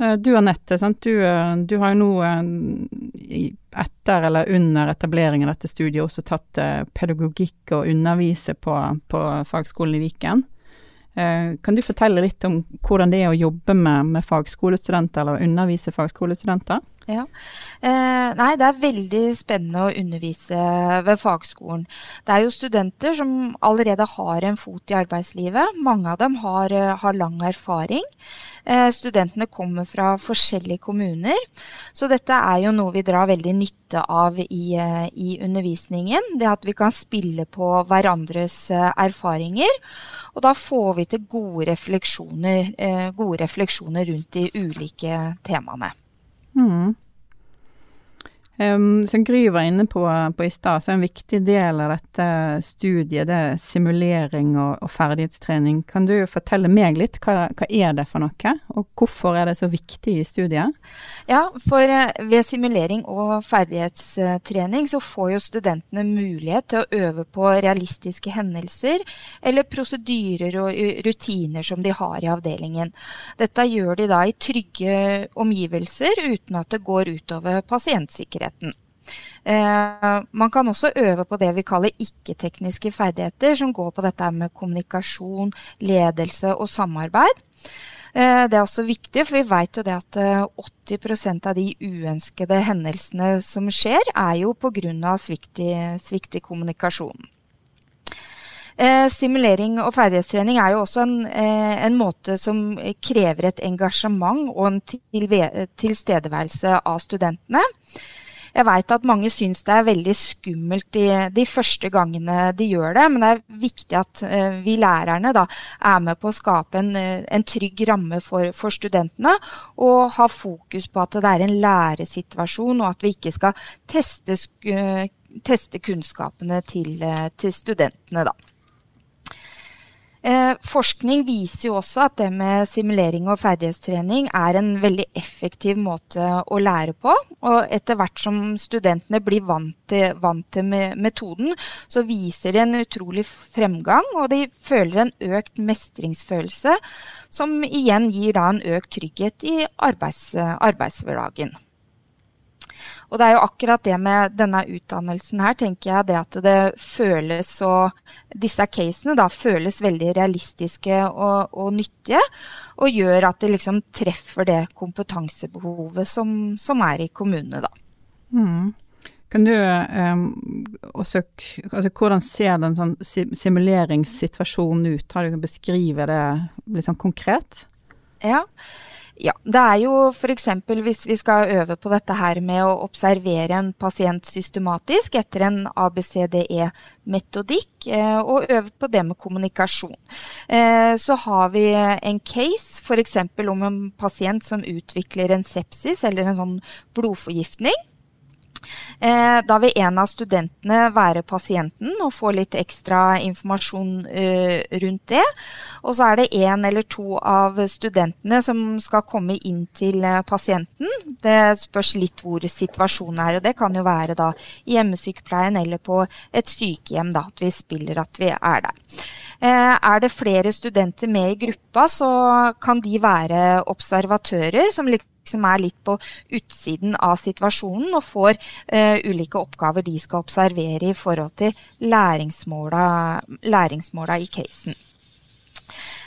Eh, 0.00 0.16
du 0.18 0.36
Anette, 0.36 0.78
du, 1.00 1.24
eh, 1.24 1.56
du, 1.56 1.76
har 1.78 1.94
jo 1.94 2.00
nå 2.00 2.10
eh, 2.26 3.52
etter 3.80 4.28
eller 4.28 4.50
under 4.50 4.92
etableringen 4.92 5.48
av 5.48 5.54
dette 5.54 5.70
studiet 5.70 6.02
også 6.04 6.24
tatt 6.26 6.58
pedagogikk 6.92 7.72
og 7.72 7.88
undervise 7.88 8.54
på, 8.54 8.74
på 9.08 9.20
Fagskolen 9.48 9.96
i 9.96 10.02
Viken. 10.06 10.44
Eh, 11.14 11.56
kan 11.60 11.76
du 11.76 11.82
fortelle 11.84 12.24
litt 12.24 12.44
om 12.48 12.62
hvordan 12.80 13.12
det 13.12 13.22
er 13.22 13.32
å 13.32 13.36
jobbe 13.36 13.76
med, 13.76 14.14
med 14.14 14.24
fagskolestudenter, 14.24 15.22
eller 15.24 15.44
undervise 15.44 15.92
fagskolestudenter? 15.92 16.80
Ja. 17.10 17.24
Eh, 17.82 18.28
nei, 18.38 18.52
det 18.58 18.66
er 18.68 18.78
veldig 18.82 19.22
spennende 19.34 19.86
å 19.88 19.94
undervise 20.02 20.58
ved 21.06 21.18
fagskolen. 21.18 21.82
Det 22.22 22.34
er 22.34 22.44
jo 22.44 22.54
studenter 22.54 23.16
som 23.18 23.32
allerede 23.64 24.06
har 24.14 24.46
en 24.46 24.58
fot 24.60 24.92
i 24.92 24.98
arbeidslivet. 25.00 25.80
Mange 25.82 26.12
av 26.12 26.18
dem 26.18 26.36
har, 26.44 26.72
eh, 26.72 26.96
har 26.96 27.12
lang 27.18 27.40
erfaring. 27.42 28.04
Eh, 28.64 28.88
studentene 28.90 29.46
kommer 29.46 29.84
fra 29.84 30.16
forskjellige 30.16 30.78
kommuner. 30.78 31.38
Så 31.92 32.08
dette 32.08 32.32
er 32.32 32.62
jo 32.62 32.72
noe 32.72 32.92
vi 32.92 33.02
drar 33.02 33.26
veldig 33.26 33.54
nytte 33.54 34.04
av 34.08 34.38
i, 34.38 34.74
eh, 34.76 35.08
i 35.14 35.38
undervisningen. 35.42 36.38
Det 36.38 36.46
at 36.46 36.64
vi 36.64 36.72
kan 36.72 36.90
spille 36.90 37.44
på 37.46 37.84
hverandres 37.86 38.70
eh, 38.70 38.92
erfaringer. 38.96 39.72
Og 40.34 40.42
da 40.42 40.54
får 40.54 40.94
vi 40.96 41.04
til 41.04 41.26
gode 41.28 41.66
refleksjoner, 41.66 42.74
eh, 42.78 43.10
gode 43.10 43.42
refleksjoner 43.42 44.06
rundt 44.06 44.30
de 44.30 44.50
ulike 44.54 45.36
temaene. 45.42 46.01
Mm. 46.56 46.94
Um, 48.58 49.06
som 49.06 49.24
Gry 49.24 49.48
var 49.48 49.62
inne 49.62 49.86
på, 49.86 50.32
på 50.36 50.44
i 50.44 50.50
stad, 50.50 50.82
så 50.84 50.90
er 50.90 50.98
en 50.98 51.04
viktig 51.06 51.38
del 51.46 51.78
av 51.80 51.94
dette 51.94 52.24
studiet 52.60 53.24
det 53.30 53.36
er 53.46 53.54
simulering 53.56 54.50
og, 54.60 54.74
og 54.84 54.90
ferdighetstrening. 54.92 55.78
Kan 55.88 56.04
du 56.04 56.12
fortelle 56.28 56.68
meg 56.68 56.98
litt, 57.00 57.16
hva, 57.24 57.46
hva, 57.56 57.68
er 57.72 57.96
det 57.96 58.04
for 58.10 58.20
noe, 58.20 58.52
og 58.76 58.90
hvorfor 58.98 59.38
er 59.40 59.48
det 59.48 59.56
så 59.56 59.70
viktig 59.72 60.18
i 60.20 60.26
studiet? 60.28 60.76
Ja, 61.30 61.46
for 61.64 61.80
uh, 61.80 62.12
ved 62.28 62.44
simulering 62.44 63.06
og 63.08 63.38
ferdighetstrening 63.46 64.90
så 64.92 65.00
får 65.00 65.32
jo 65.32 65.40
studentene 65.46 66.04
mulighet 66.04 66.68
til 66.74 66.82
å 66.84 67.08
øve 67.08 67.24
på 67.24 67.48
realistiske 67.56 68.36
hendelser 68.36 69.00
eller 69.40 69.64
prosedyrer 69.64 70.60
og 70.60 70.76
rutiner 71.08 71.64
som 71.64 71.80
de 71.80 71.96
har 71.96 72.20
i 72.20 72.28
avdelingen. 72.36 72.92
Dette 73.40 73.64
gjør 73.64 73.96
de 74.02 74.10
da 74.12 74.22
i 74.28 74.36
trygge 74.36 75.00
omgivelser 75.40 76.26
uten 76.28 76.60
at 76.60 76.68
det 76.76 76.84
går 76.84 77.14
utover 77.16 77.64
pasientsikkerheten 77.64 78.41
ferdigheten. 78.42 78.74
Eh, 79.44 80.22
man 80.30 80.50
kan 80.50 80.68
også 80.68 80.92
øve 80.96 81.24
på 81.24 81.36
det 81.36 81.54
vi 81.54 81.62
kaller 81.62 81.90
ikke-tekniske 81.98 82.92
ferdigheter, 82.92 83.54
som 83.54 83.72
går 83.72 83.90
på 83.90 84.02
dette 84.02 84.30
med 84.30 84.54
kommunikasjon, 84.54 85.52
ledelse 85.80 86.54
og 86.54 86.68
samarbeid. 86.68 87.42
Eh, 88.14 88.46
det 88.46 88.54
er 88.54 88.60
også 88.60 88.82
viktig, 88.82 89.26
for 89.26 89.36
vi 89.36 89.50
vet 89.50 89.76
jo 89.76 89.82
det 89.82 89.92
at 89.96 90.16
80 90.86 91.26
eh, 91.26 91.48
av 91.48 91.54
de 91.54 91.74
uønskede 91.80 92.62
hendelsene 92.62 93.40
som 93.42 93.68
skjer, 93.70 94.02
er 94.14 94.34
jo 94.44 94.54
pga. 94.54 95.16
Svikt, 95.18 95.58
svikt 95.98 96.34
i 96.36 96.40
kommunikasjonen. 96.40 97.28
Stimulering 99.12 99.76
og 99.82 99.92
ferdighetstrening 99.94 100.56
er 100.58 100.72
jo 100.72 100.80
også 100.80 101.02
en, 101.04 101.26
en, 101.28 101.94
måte 101.94 102.38
som 102.40 102.78
krever 103.04 103.50
et 103.50 103.60
engasjement 103.62 104.48
og 104.48 104.66
en 104.66 104.80
tilstedeværelse 105.76 106.80
av 106.80 106.98
studentene. 107.04 107.60
Jeg 108.52 108.66
veit 108.68 108.92
at 108.94 109.06
mange 109.08 109.30
syns 109.32 109.64
det 109.66 109.74
er 109.74 109.86
veldig 109.86 110.14
skummelt 110.16 110.88
de, 110.94 111.06
de, 111.32 111.44
første 111.48 111.88
gangene 111.92 112.50
de 112.56 112.68
gjør 112.74 112.96
det, 112.98 113.06
men 113.12 113.24
det 113.24 113.30
er 113.32 113.42
viktig 113.64 113.98
at 113.98 114.22
uh, 114.26 114.58
vi 114.64 114.76
lærerne 114.80 115.32
da, 115.36 115.46
er 115.92 116.04
med 116.04 116.20
på 116.20 116.30
å 116.30 116.36
skape 116.36 116.82
en, 116.82 116.92
uh, 116.96 117.24
en 117.32 117.46
trygg 117.48 117.84
ramme 117.88 118.20
for, 118.24 118.52
for, 118.56 118.74
studentene, 118.74 119.34
og 119.80 120.12
ha 120.18 120.28
fokus 120.28 120.88
på 120.92 121.02
at 121.02 121.18
det 121.18 121.32
er 121.32 121.46
en 121.46 121.58
læresituasjon, 121.64 122.84
og 122.84 122.90
at 122.90 123.04
vi 123.04 123.16
ikke 123.16 123.32
skal 123.34 123.66
teste, 123.88 124.36
teste 125.44 125.80
kunnskapene 125.82 126.60
til, 126.68 126.96
til 127.40 127.54
studentene. 127.56 128.26
da. 128.28 128.51
Eh, 130.22 130.52
forskning 130.62 131.24
viser 131.26 131.66
jo 131.66 131.78
også 131.80 132.04
at 132.04 132.20
det 132.20 132.28
med 132.30 132.68
simulering 132.70 133.26
og 133.26 133.40
ferdighetstrening 133.42 134.28
er 134.38 134.58
en 134.60 134.76
veldig 134.82 135.08
effektiv 135.18 135.80
måte 135.82 136.22
å 136.22 136.60
lære 136.62 136.94
på. 136.94 137.14
Og 137.42 137.72
etter 137.74 137.98
hvert 137.98 138.22
som 138.22 138.38
studentene 138.60 139.18
blir 139.24 139.42
vant 139.48 139.74
til, 139.90 140.14
vant 140.22 140.46
til 140.54 140.68
metoden, 140.70 141.50
så 141.90 142.04
viser 142.06 142.54
de 142.54 142.62
en 142.62 142.78
utrolig 142.78 143.26
fremgang, 143.26 144.06
og 144.14 144.30
de 144.30 144.44
føler 144.62 145.08
en 145.08 145.12
økt 145.40 145.58
mestringsfølelse, 145.58 146.76
som 147.32 147.58
igjen 147.66 148.12
gir 148.14 148.38
da 148.38 148.46
en 148.52 148.62
økt 148.78 148.94
trygghet 149.00 149.48
i 149.48 149.58
arbeids, 149.82 150.30
arbeidshverdagen. 150.38 151.50
Og 153.10 153.18
det 153.20 153.26
er 153.26 153.34
jo 153.36 153.44
akkurat 153.44 153.84
det 153.84 153.96
med 154.00 154.36
denne 154.38 154.62
utdannelsen 154.66 155.42
her, 155.44 155.56
tenker 155.58 155.90
jeg, 155.90 156.08
det 156.08 156.18
at 156.20 156.38
det 156.44 156.58
føles 156.80 157.56
så 157.62 157.72
Disse 158.42 158.64
casene 158.72 159.14
da 159.18 159.28
føles 159.32 159.82
veldig 159.84 160.12
realistiske 160.16 160.98
og, 161.08 161.52
og 161.52 161.72
nyttige, 161.76 162.20
og 162.80 162.88
gjør 162.92 163.28
at 163.28 163.42
det 163.42 163.50
liksom 163.52 163.82
treffer 163.92 164.48
det 164.48 164.60
kompetansebehovet 164.78 166.08
som, 166.08 166.30
som 166.60 166.80
er 166.86 167.04
i 167.04 167.10
kommunene, 167.12 167.60
da. 167.64 167.70
Mm. 168.32 168.72
Kan 169.32 169.44
du 169.44 169.52
um, 169.56 170.24
også 170.92 171.22
altså, 171.72 171.88
Hvordan 171.88 172.20
ser 172.24 172.58
den 172.60 172.74
sånn 172.76 172.96
simuleringssituasjonen 173.02 174.98
ut? 174.98 175.14
Har 175.16 175.28
du 175.28 175.38
beskrive 175.40 176.08
det 176.08 176.24
litt 176.74 176.88
sånn 176.88 177.00
konkret? 177.00 177.64
Ja. 178.20 178.42
Ja, 179.22 179.30
det 179.46 179.60
er 179.60 179.76
jo 179.84 180.08
f.eks. 180.10 180.48
hvis 180.82 181.04
vi 181.06 181.14
skal 181.14 181.46
øve 181.54 181.76
på 181.78 181.86
dette 181.92 182.10
her 182.18 182.40
med 182.42 182.64
å 182.66 182.82
observere 182.82 183.54
en 183.54 183.70
pasient 183.78 184.26
systematisk 184.26 185.14
etter 185.20 185.44
en 185.46 185.68
ABCDE-metodikk, 185.70 187.86
eh, 187.86 188.18
og 188.18 188.50
øve 188.50 188.74
på 188.74 188.90
det 188.90 189.06
med 189.06 189.14
kommunikasjon. 189.22 189.94
Eh, 190.48 190.98
så 190.98 191.14
har 191.28 191.54
vi 191.54 191.70
en 191.70 192.18
case 192.18 192.82
f.eks. 192.82 193.14
om 193.46 193.62
en 193.62 193.94
pasient 193.94 194.42
som 194.42 194.66
utvikler 194.66 195.30
en 195.30 195.46
sepsis 195.46 196.02
eller 196.08 196.24
en 196.26 196.40
sånn 196.40 196.58
blodforgiftning. 196.98 197.78
Eh, 199.00 199.38
da 199.46 199.58
vil 199.62 199.72
en 199.82 199.98
av 199.98 200.08
studentene 200.10 200.86
være 200.94 201.24
pasienten 201.26 201.94
og 202.04 202.12
få 202.14 202.32
litt 202.36 202.54
ekstra 202.58 203.18
informasjon 203.22 203.92
eh, 204.06 204.62
rundt 204.82 205.14
det. 205.14 205.24
Og 205.82 205.96
så 205.98 206.12
er 206.12 206.20
det 206.22 206.28
en 206.44 206.66
eller 206.68 206.86
to 206.86 207.18
av 207.18 207.58
studentene 207.70 208.42
som 208.44 208.62
skal 208.82 209.06
komme 209.08 209.38
inn 209.48 209.64
til 209.74 210.04
eh, 210.06 210.20
pasienten. 210.26 210.90
Det 211.22 211.40
spørs 211.58 211.94
litt 211.98 212.22
hvor 212.22 212.46
situasjonen 212.46 213.24
er, 213.26 213.40
og 213.40 213.46
det 213.46 213.56
kan 213.58 213.74
jo 213.74 213.84
være 213.86 214.16
da 214.18 214.30
i 214.64 214.76
hjemmesykepleien 214.76 215.58
eller 215.60 215.82
på 215.82 216.02
et 216.06 216.48
sykehjem, 216.48 217.12
da, 217.14 217.26
at 217.28 217.42
vi 217.42 217.50
spiller 217.54 218.02
at 218.02 218.22
vi 218.22 218.30
er 218.32 218.64
der. 218.68 218.98
Er 219.42 219.98
det 219.98 220.12
flere 220.14 220.52
studenter 220.54 221.10
med 221.10 221.32
i 221.32 221.38
gruppa, 221.40 221.88
så 221.90 222.10
kan 222.62 222.78
de 222.84 223.00
være 223.02 223.40
observatører 223.72 224.70
som 224.70 224.86
som 225.28 225.44
er 225.48 225.58
litt 225.64 225.78
på 225.84 225.96
utsiden 226.32 226.96
av 226.98 227.16
situasjonen, 227.20 227.94
og 227.94 228.04
får 228.06 228.38
uh, 228.38 228.96
ulike 229.08 229.38
oppgaver 229.40 229.82
de 229.86 229.98
skal 230.02 230.24
observere 230.24 230.90
i 230.90 230.96
forhold 230.96 231.36
til 231.42 231.52
læringsmåla, 231.82 233.20
i 234.22 234.26
casen. 234.26 234.74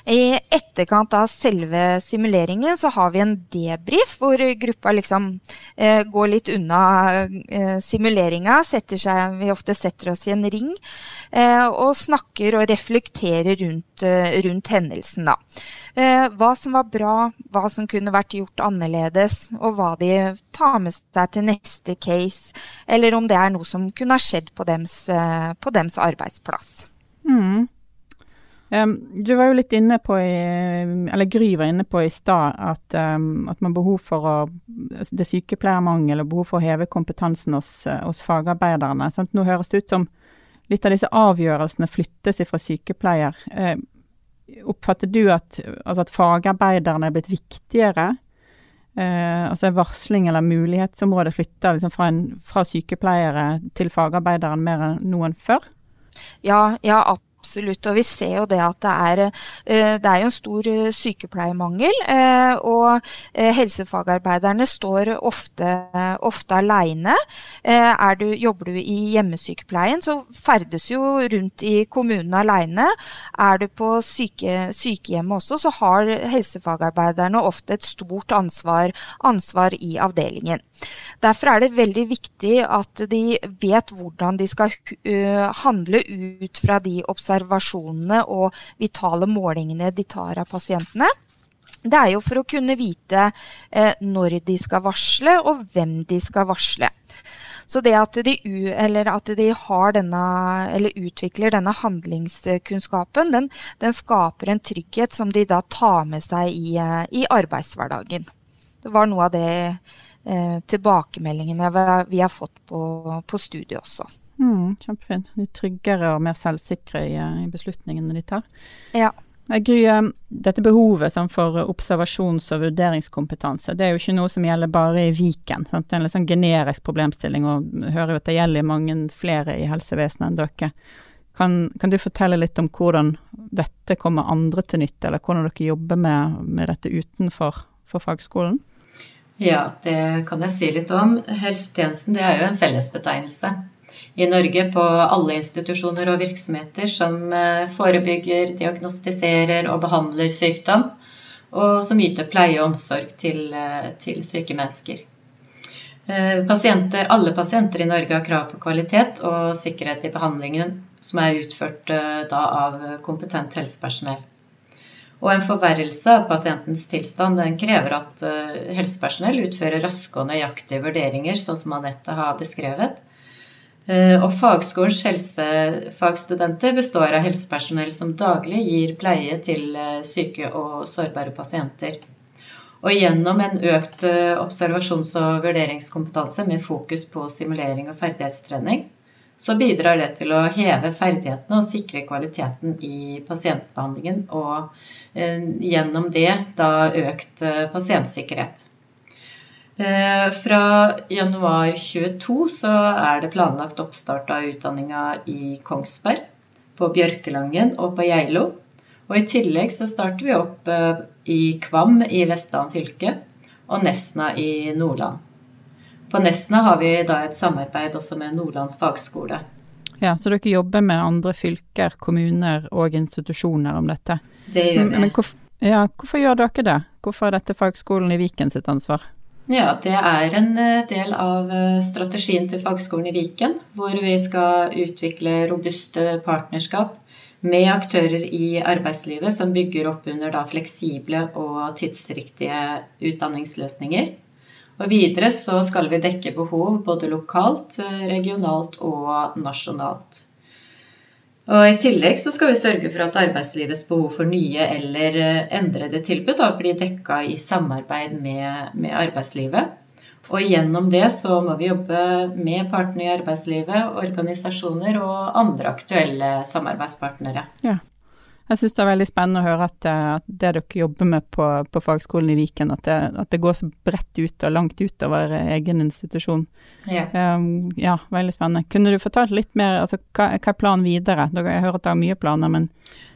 I 0.05 0.35
etterkant 0.53 1.13
av 1.17 1.25
selve 1.27 1.99
simuleringen 2.01 2.77
så 2.77 2.91
har 2.93 3.09
vi 3.13 3.21
en 3.23 3.33
debrief, 3.49 4.17
hvor 4.21 4.37
gruppa 4.61 4.93
liksom 4.93 5.31
eh, 5.75 6.03
går 6.05 6.29
litt 6.29 6.51
unna 6.53 6.81
eh, 7.25 7.79
simuleringa. 7.81 8.59
Vi 9.39 9.49
ofte 9.51 9.73
setter 9.73 10.11
oss 10.13 10.27
i 10.27 10.35
en 10.35 10.45
ring 10.45 10.69
eh, 11.31 11.65
og 11.65 11.97
snakker 11.97 12.59
og 12.59 12.69
reflekterer 12.69 13.57
rundt, 13.63 14.05
eh, 14.05 14.37
rundt 14.45 14.73
hendelsen. 14.75 15.31
Eh, 15.95 16.29
hva 16.37 16.53
som 16.59 16.77
var 16.77 16.89
bra, 16.93 17.17
hva 17.49 17.65
som 17.73 17.89
kunne 17.89 18.13
vært 18.13 18.37
gjort 18.37 18.61
annerledes, 18.61 19.55
og 19.57 19.79
hva 19.79 19.95
de 19.97 20.35
tar 20.53 20.77
med 20.85 20.93
seg 20.93 21.31
til 21.33 21.49
neste 21.49 21.97
case. 21.97 22.53
Eller 22.85 23.17
om 23.17 23.25
det 23.25 23.41
er 23.41 23.55
noe 23.55 23.65
som 23.65 23.89
kunne 23.89 24.19
ha 24.19 24.21
skjedd 24.21 24.53
på 24.53 24.69
dems, 24.69 25.07
eh, 25.09 25.53
på 25.57 25.73
dems 25.73 25.97
arbeidsplass. 25.97 26.85
Mm. 27.25 27.65
Du 28.75 29.29
var 29.37 29.47
jo 29.47 29.55
litt 29.55 29.73
inne 29.77 29.99
på, 30.03 30.17
i, 30.19 30.31
eller 31.13 31.29
Gry 31.31 31.51
var 31.55 31.69
inne 31.71 31.85
på 31.87 32.01
i 32.03 32.09
stad, 32.11 32.57
at, 32.59 32.95
at, 32.95 33.61
man 33.63 33.75
behov 33.75 34.01
for 34.03 34.27
å 34.27 34.35
Det 34.81 35.21
er 35.21 35.29
sykepleiermangel 35.29 36.23
og 36.23 36.31
behov 36.33 36.49
for 36.49 36.59
å 36.59 36.65
heve 36.65 36.89
kompetansen 36.91 37.55
hos, 37.55 37.69
hos 37.87 38.19
fagarbeiderne. 38.25 39.07
Sant? 39.13 39.31
Nå 39.37 39.45
høres 39.47 39.71
det 39.71 39.85
ut 39.85 39.95
som 39.95 40.07
litt 40.73 40.85
av 40.85 40.95
disse 40.95 41.09
avgjørelsene 41.13 41.87
flyttes 41.87 42.41
fra 42.49 42.59
sykepleier. 42.59 43.37
Oppfatter 44.65 45.09
du 45.09 45.23
at, 45.33 45.59
altså 45.85 46.05
at, 46.05 46.13
fagarbeiderne 46.13 47.09
er 47.09 47.15
blitt 47.15 47.31
viktigere? 47.31 48.11
Uh, 48.95 49.51
altså 49.51 49.73
varsling 49.75 50.29
eller 50.31 50.45
mulighetsområdet 50.45 51.33
flytter 51.35 51.75
liksom 51.75 51.91
fra, 51.91 52.05
en, 52.07 52.19
fra 52.47 52.61
sykepleiere 52.63 53.47
til 53.75 53.89
fagarbeideren 53.91 54.61
mer 54.63 54.85
enn 54.85 55.01
noen 55.11 55.35
før? 55.35 55.65
Ja, 56.47 56.77
ja, 56.85 57.01
absolutt. 57.45 57.85
Og 57.85 57.99
vi 57.99 58.03
ser 58.03 58.33
jo 58.39 58.45
det 58.49 58.59
at 58.65 58.81
det 58.81 58.91
er, 58.91 59.21
det 60.01 60.09
er 60.09 60.19
jo 60.23 60.29
en 60.31 60.33
stor 60.33 60.69
sykepleiermangel. 60.97 62.01
Og 62.65 63.13
helsefagarbeiderne 63.35 64.65
står 64.67 65.13
ofte, 65.21 65.69
ofte 66.25 66.57
aleine. 66.57 67.13
Jobber 67.65 68.71
du 68.73 68.79
i 68.81 68.97
hjemmesykepleien, 69.13 70.01
så 70.01 70.17
ferdes 70.33 70.89
jo 70.89 71.01
rundt 71.21 71.63
i 71.67 71.85
kommunen 71.85 72.33
aleine. 72.33 72.87
Er 73.37 73.61
du 73.61 73.67
på 73.69 74.01
syke, 74.05 74.71
sykehjemmet 74.73 75.37
også, 75.37 75.59
så 75.67 75.73
har 75.77 76.09
helsefagarbeiderne 76.33 77.41
ofte 77.45 77.77
et 77.77 77.85
stort 77.85 78.33
ansvar, 78.35 78.93
ansvar 79.23 79.75
i 79.77 79.97
avdelingen. 80.01 80.63
Derfor 81.21 81.53
er 81.53 81.59
det 81.65 81.77
veldig 81.77 82.07
viktig 82.09 82.55
at 82.65 83.05
de 83.11 83.37
vet 83.61 83.91
hvordan 83.93 84.39
de 84.39 84.47
skal 84.49 84.73
handle 85.61 86.01
ut 86.41 86.59
fra 86.63 86.79
de 86.83 87.03
observasjonene 87.11 87.34
og 88.23 88.53
vitale 88.81 89.27
målingene 89.27 89.91
de 89.91 90.03
tar 90.03 90.39
av 90.39 90.49
pasientene. 90.49 91.09
Det 91.85 91.97
er 91.99 92.11
jo 92.15 92.21
for 92.23 92.41
å 92.41 92.47
kunne 92.49 92.73
vite 92.79 93.27
eh, 93.69 93.93
når 94.01 94.39
de 94.45 94.55
skal 94.57 94.81
varsle, 94.85 95.35
og 95.45 95.67
hvem 95.73 95.99
de 96.09 96.17
skal 96.23 96.47
varsle. 96.49 96.89
Så 97.65 97.81
det 97.81 97.93
at 97.97 98.17
de, 98.25 98.33
at 99.09 99.31
de 99.37 99.47
denne, 99.97 100.23
utvikler 100.95 101.53
denne 101.53 101.73
handlingskunnskapen, 101.73 103.31
den, 103.33 103.49
den, 103.81 103.93
skaper 103.93 104.53
en 104.53 104.61
trygghet 104.61 105.13
som 105.13 105.31
de 105.33 105.45
da 105.49 105.61
tar 105.61 106.05
med 106.09 106.25
seg 106.25 106.53
i, 106.53 106.77
i 106.77 107.25
arbeidshverdagen. 107.29 108.25
Det 108.81 108.93
var 108.93 109.09
noe 109.09 109.25
av 109.25 109.33
det 109.33 109.49
eh, 110.25 110.59
tilbakemeldingene 110.65 111.71
vi 112.09 112.21
har 112.21 112.33
fått 112.33 112.65
på, 112.69 112.81
på 113.25 113.41
studiet 113.41 113.81
også. 113.81 114.09
Mm, 114.41 114.75
kjempefint. 114.81 115.31
De 115.35 115.45
er 115.45 115.53
tryggere 115.55 116.15
og 116.15 116.23
mer 116.25 116.35
selvsikre 116.39 117.05
i, 117.07 117.15
i 117.15 117.47
beslutningene 117.51 118.17
de 118.17 118.25
tar. 118.25 118.43
Ja. 118.95 119.13
Gry, 119.45 119.85
eh, 119.85 120.01
dette 120.27 120.61
behovet 120.65 121.13
sånn, 121.13 121.29
for 121.29 121.59
observasjons- 121.69 122.49
og 122.55 122.63
vurderingskompetanse, 122.63 123.75
det 123.77 123.85
er 123.85 123.93
jo 123.93 124.01
ikke 124.01 124.15
noe 124.17 124.31
som 124.33 124.45
gjelder 124.47 124.71
bare 124.73 125.03
i 125.05 125.13
Viken. 125.13 125.67
Sant? 125.69 125.87
Det 125.87 125.93
er 125.93 125.99
en 125.99 126.07
litt 126.07 126.15
sånn 126.15 126.29
generisk 126.29 126.83
problemstilling, 126.87 127.45
og 127.45 127.91
hører 127.93 128.15
jo 128.15 128.21
at 128.23 128.29
det 128.31 128.39
gjelder 128.39 128.65
mange 128.65 128.95
flere 129.13 129.57
i 129.61 129.67
helsevesenet 129.69 130.31
enn 130.31 130.39
dere. 130.39 130.71
Kan, 131.35 131.55
kan, 131.79 131.91
du 131.91 131.99
fortelle 131.99 132.39
litt 132.39 132.57
om 132.57 132.71
hvordan 132.71 133.17
dette 133.53 133.97
kommer 133.99 134.31
andre 134.31 134.63
til 134.63 134.81
nytte, 134.81 135.09
eller 135.09 135.21
hvordan 135.21 135.45
dere 135.45 135.69
jobber 135.69 135.99
med, 135.99 136.39
med 136.47 136.71
dette 136.71 136.89
utenfor 136.89 137.67
fagskolen? 137.95 138.57
Ja, 139.39 139.75
det 139.83 140.25
kan 140.27 140.41
jeg 140.43 140.51
si 140.51 140.71
litt 140.71 140.91
om. 140.95 141.19
Helsetjenesten 141.27 142.15
det 142.15 142.23
er 142.23 142.39
jo 142.39 142.47
en 142.49 142.59
fellesbetegnelse 142.59 143.51
i 144.15 144.27
Norge 144.27 144.71
på 144.71 144.83
alle 144.83 145.35
institusjoner 145.35 146.07
og 146.11 146.21
virksomheter 146.23 146.87
som 146.87 147.17
eh, 147.35 147.67
forebygger, 147.75 148.53
diagnostiserer 148.59 149.67
og 149.71 149.81
behandler 149.83 150.31
sykdom, 150.31 150.87
og 151.55 151.81
som 151.87 151.99
yter 152.03 152.27
pleie 152.31 152.61
og 152.61 152.71
omsorg 152.71 153.11
til, 153.19 153.49
eh, 153.51 153.91
til 153.99 154.21
syke 154.23 154.55
mennesker. 154.55 155.01
Eh, 156.07 156.45
pasienter, 156.47 157.09
alle 157.11 157.33
pasienter 157.35 157.83
i 157.83 157.89
Norge 157.89 158.15
har 158.15 158.23
krav 158.23 158.53
på 158.53 158.61
kvalitet 158.63 159.19
og 159.25 159.55
sikkerhet 159.59 160.05
i 160.07 160.13
behandlingen 160.13 160.77
som 161.03 161.19
er 161.21 161.41
utført 161.41 161.91
da, 162.29 162.39
av 162.39 163.01
kompetent 163.05 163.53
helsepersonell. 163.59 164.21
Og 165.21 165.29
en 165.31 165.43
forverrelse 165.45 166.11
av 166.11 166.23
pasientens 166.29 166.85
tilstand 166.89 167.41
krever 167.61 167.93
at 167.93 168.23
helsepersonell 168.73 169.37
utfører 169.45 169.83
raske 169.85 170.17
og 170.21 170.31
nøyaktige 170.31 170.81
vurderinger, 170.83 171.37
sånn 171.39 171.59
som 171.61 171.75
Anette 171.77 172.15
har 172.17 172.33
beskrevet. 172.41 172.97
Uh, 173.85 174.17
og 174.23 174.31
fagskolens 174.33 175.03
helsefagstudenter 175.05 176.73
består 176.73 177.13
av 177.13 177.21
helsepersonell 177.21 177.91
som 177.93 178.15
daglig 178.17 178.63
gir 178.65 178.95
pleie 178.97 179.37
til 179.45 179.75
uh, 179.77 180.01
syke 180.01 180.49
og 180.49 180.87
sårbare 180.89 181.35
pasienter. 181.35 181.99
Og 182.85 182.93
gjennom 182.93 183.39
en 183.41 183.61
økt 183.65 184.03
observasjons- 184.05 185.15
og 185.17 185.45
vurderingskompetanse 185.45 186.43
med 186.45 186.61
fokus 186.61 187.07
på 187.09 187.23
simulering 187.33 187.87
og 187.89 187.97
ferdighetstrening, 187.97 188.83
så 189.37 189.55
bidrar 189.55 189.97
det 189.99 190.11
til 190.19 190.31
å 190.31 190.45
heve 190.47 190.91
ferdighetene 190.95 191.59
og 191.59 191.67
sikre 191.67 192.05
kvaliteten 192.07 192.77
i 192.85 193.19
pasientbehandlingen, 193.27 194.23
og 194.31 194.69
eh, 195.13 195.43
gjennom 195.71 196.07
det 196.13 196.31
da 196.59 196.87
økt 196.95 197.43
eh, 197.43 197.65
pasientsikkerhet. 197.73 198.65
Eh, 199.77 200.29
fra 200.31 200.61
januar 201.11 201.71
22 201.71 202.47
så 202.49 202.71
er 202.95 203.21
det 203.21 203.33
planlagt 203.33 203.79
oppstart 203.83 204.29
av 204.31 204.47
utdanninga 204.47 205.03
i 205.25 205.57
Kongsberg, 205.63 206.23
på 206.75 206.89
Bjørkelangen 206.95 207.75
og 207.79 207.97
på 207.97 208.07
Geilo. 208.07 208.45
Og 209.05 209.17
i 209.19 209.25
tillegg 209.29 209.73
så 209.75 209.87
starter 209.87 210.25
vi 210.25 210.33
opp 210.33 210.69
i 211.29 211.59
Kvam 211.61 211.99
i 212.07 212.23
Vestland 212.25 212.71
fylke 212.73 213.17
og 213.67 213.83
Nesna 213.85 214.31
i 214.37 214.73
Nordland. 214.75 215.19
På 216.11 216.19
Nesna 216.19 216.57
har 216.57 216.77
vi 216.77 217.03
da 217.03 217.23
et 217.25 217.35
samarbeid 217.35 217.95
også 217.95 218.17
med 218.17 218.35
Nordland 218.35 218.73
fagskole. 218.79 219.39
Ja, 219.99 220.17
Så 220.17 220.29
dere 220.29 220.49
jobber 220.49 220.81
med 220.81 221.01
andre 221.01 221.33
fylker, 221.33 221.93
kommuner 221.99 222.67
og 222.71 222.93
institusjoner 222.93 223.77
om 223.77 223.87
dette? 223.87 224.19
Det 224.45 224.63
gjør 224.73 224.83
vi. 224.83 224.99
Men, 224.99 225.09
hvorfor, 225.09 225.37
ja, 225.59 225.87
hvorfor 225.87 226.19
gjør 226.19 226.35
dere 226.35 226.63
det? 226.63 226.79
Hvorfor 227.01 227.27
er 227.27 227.37
dette 227.39 227.53
fagskolen 227.53 228.11
i 228.11 228.17
Viken 228.17 228.51
sitt 228.51 228.69
ansvar? 228.69 229.01
Ja, 229.45 229.75
Det 229.77 229.93
er 229.93 230.33
en 230.33 230.57
eh, 230.57 230.87
del 230.89 231.11
av 231.13 231.51
eh, 231.53 231.77
strategien 231.85 232.47
til 232.49 232.63
Fagskolen 232.63 233.11
i 233.11 233.13
Viken, 233.13 233.59
hvor 233.77 233.93
vi 233.93 234.15
skal 234.17 234.73
utvikle 234.73 235.43
robuste 235.51 236.15
partnerskap 236.25 236.95
med 237.45 237.69
aktører 237.69 238.25
i 238.25 238.57
arbeidslivet 238.57 239.35
som 239.35 239.53
bygger 239.53 239.91
opp 239.91 240.09
under 240.09 240.33
da 240.33 240.41
fleksible 240.49 241.27
og 241.37 241.75
tidsriktige 241.77 242.63
utdanningsløsninger. 243.05 244.15
Og 244.81 244.89
videre 244.89 245.29
så 245.29 245.61
skal 245.63 245.91
vi 245.93 246.01
dekke 246.01 246.33
behov 246.33 246.81
både 246.87 247.13
lokalt, 247.13 247.77
eh, 247.85 248.07
regionalt 248.09 248.81
og 248.81 249.37
nasjonalt. 249.37 250.23
Og 251.45 251.61
I 251.69 251.77
tillegg 251.77 252.17
så 252.17 252.31
skal 252.33 252.51
vi 252.51 252.57
sørge 252.57 252.89
for 252.89 253.05
at 253.05 253.17
arbeidslivets 253.21 253.85
behov 253.89 254.09
for 254.15 254.25
nye 254.29 254.65
eller 254.65 255.17
eh, 255.21 255.41
endrede 255.53 256.01
tilbud 256.05 256.39
da 256.39 256.49
blir 256.57 256.77
dekka 256.79 257.21
i 257.29 257.35
samarbeid 257.37 258.15
med, 258.17 258.71
med, 258.73 258.93
arbeidslivet. 258.97 259.75
Og 260.33 260.41
gjennom 260.41 260.89
det 260.89 261.05
så 261.13 261.37
må 261.45 261.53
vi 261.59 261.69
jobbe 261.69 261.99
med 262.33 262.71
partene 262.71 263.05
i 263.05 263.11
arbeidslivet, 263.13 263.91
organisasjoner 264.01 264.97
og 264.97 265.37
andre 265.37 265.69
aktuelle 265.69 266.39
samarbeidspartnere. 266.49 267.45
Ja. 267.61 267.77
Jeg 268.45 268.59
syns 268.59 268.75
det 268.77 268.81
er 268.83 268.89
veldig 268.91 269.05
spennende 269.09 269.41
å 269.41 269.45
høre 269.47 269.65
at, 269.65 269.85
eh, 269.89 270.07
at 270.19 270.25
det 270.27 270.37
dere 270.43 270.61
jobber 270.77 271.07
med 271.09 271.25
på, 271.33 271.45
på 271.65 271.81
fagskolen 271.81 272.29
i 272.29 272.35
Viken, 272.37 272.69
at 272.75 272.83
det, 272.85 272.97
at 273.17 273.29
det, 273.33 273.39
går 273.41 273.55
så 273.57 273.69
bredt 273.87 274.19
ut 274.21 274.45
og 274.45 274.51
langt 274.53 274.81
utover 274.81 275.31
egen 275.39 275.81
institusjon. 275.81 276.43
Ja. 276.85 277.07
Um, 277.09 277.71
ja, 277.81 277.95
veldig 278.13 278.35
spennende. 278.35 278.67
Kunne 278.69 278.93
du 278.93 279.01
fortalt 279.01 279.33
litt 279.33 279.49
mer, 279.57 279.79
altså 279.81 279.97
hva, 279.97 280.27
hva 280.37 280.53
er 280.53 280.59
planen 280.59 280.85
videre? 280.85 281.25
Jeg 281.33 281.63
hører 281.65 281.79
at 281.79 281.87
det 281.87 281.93
er 281.95 282.01
mye 282.03 282.17
planer, 282.21 282.51
men 282.53 282.67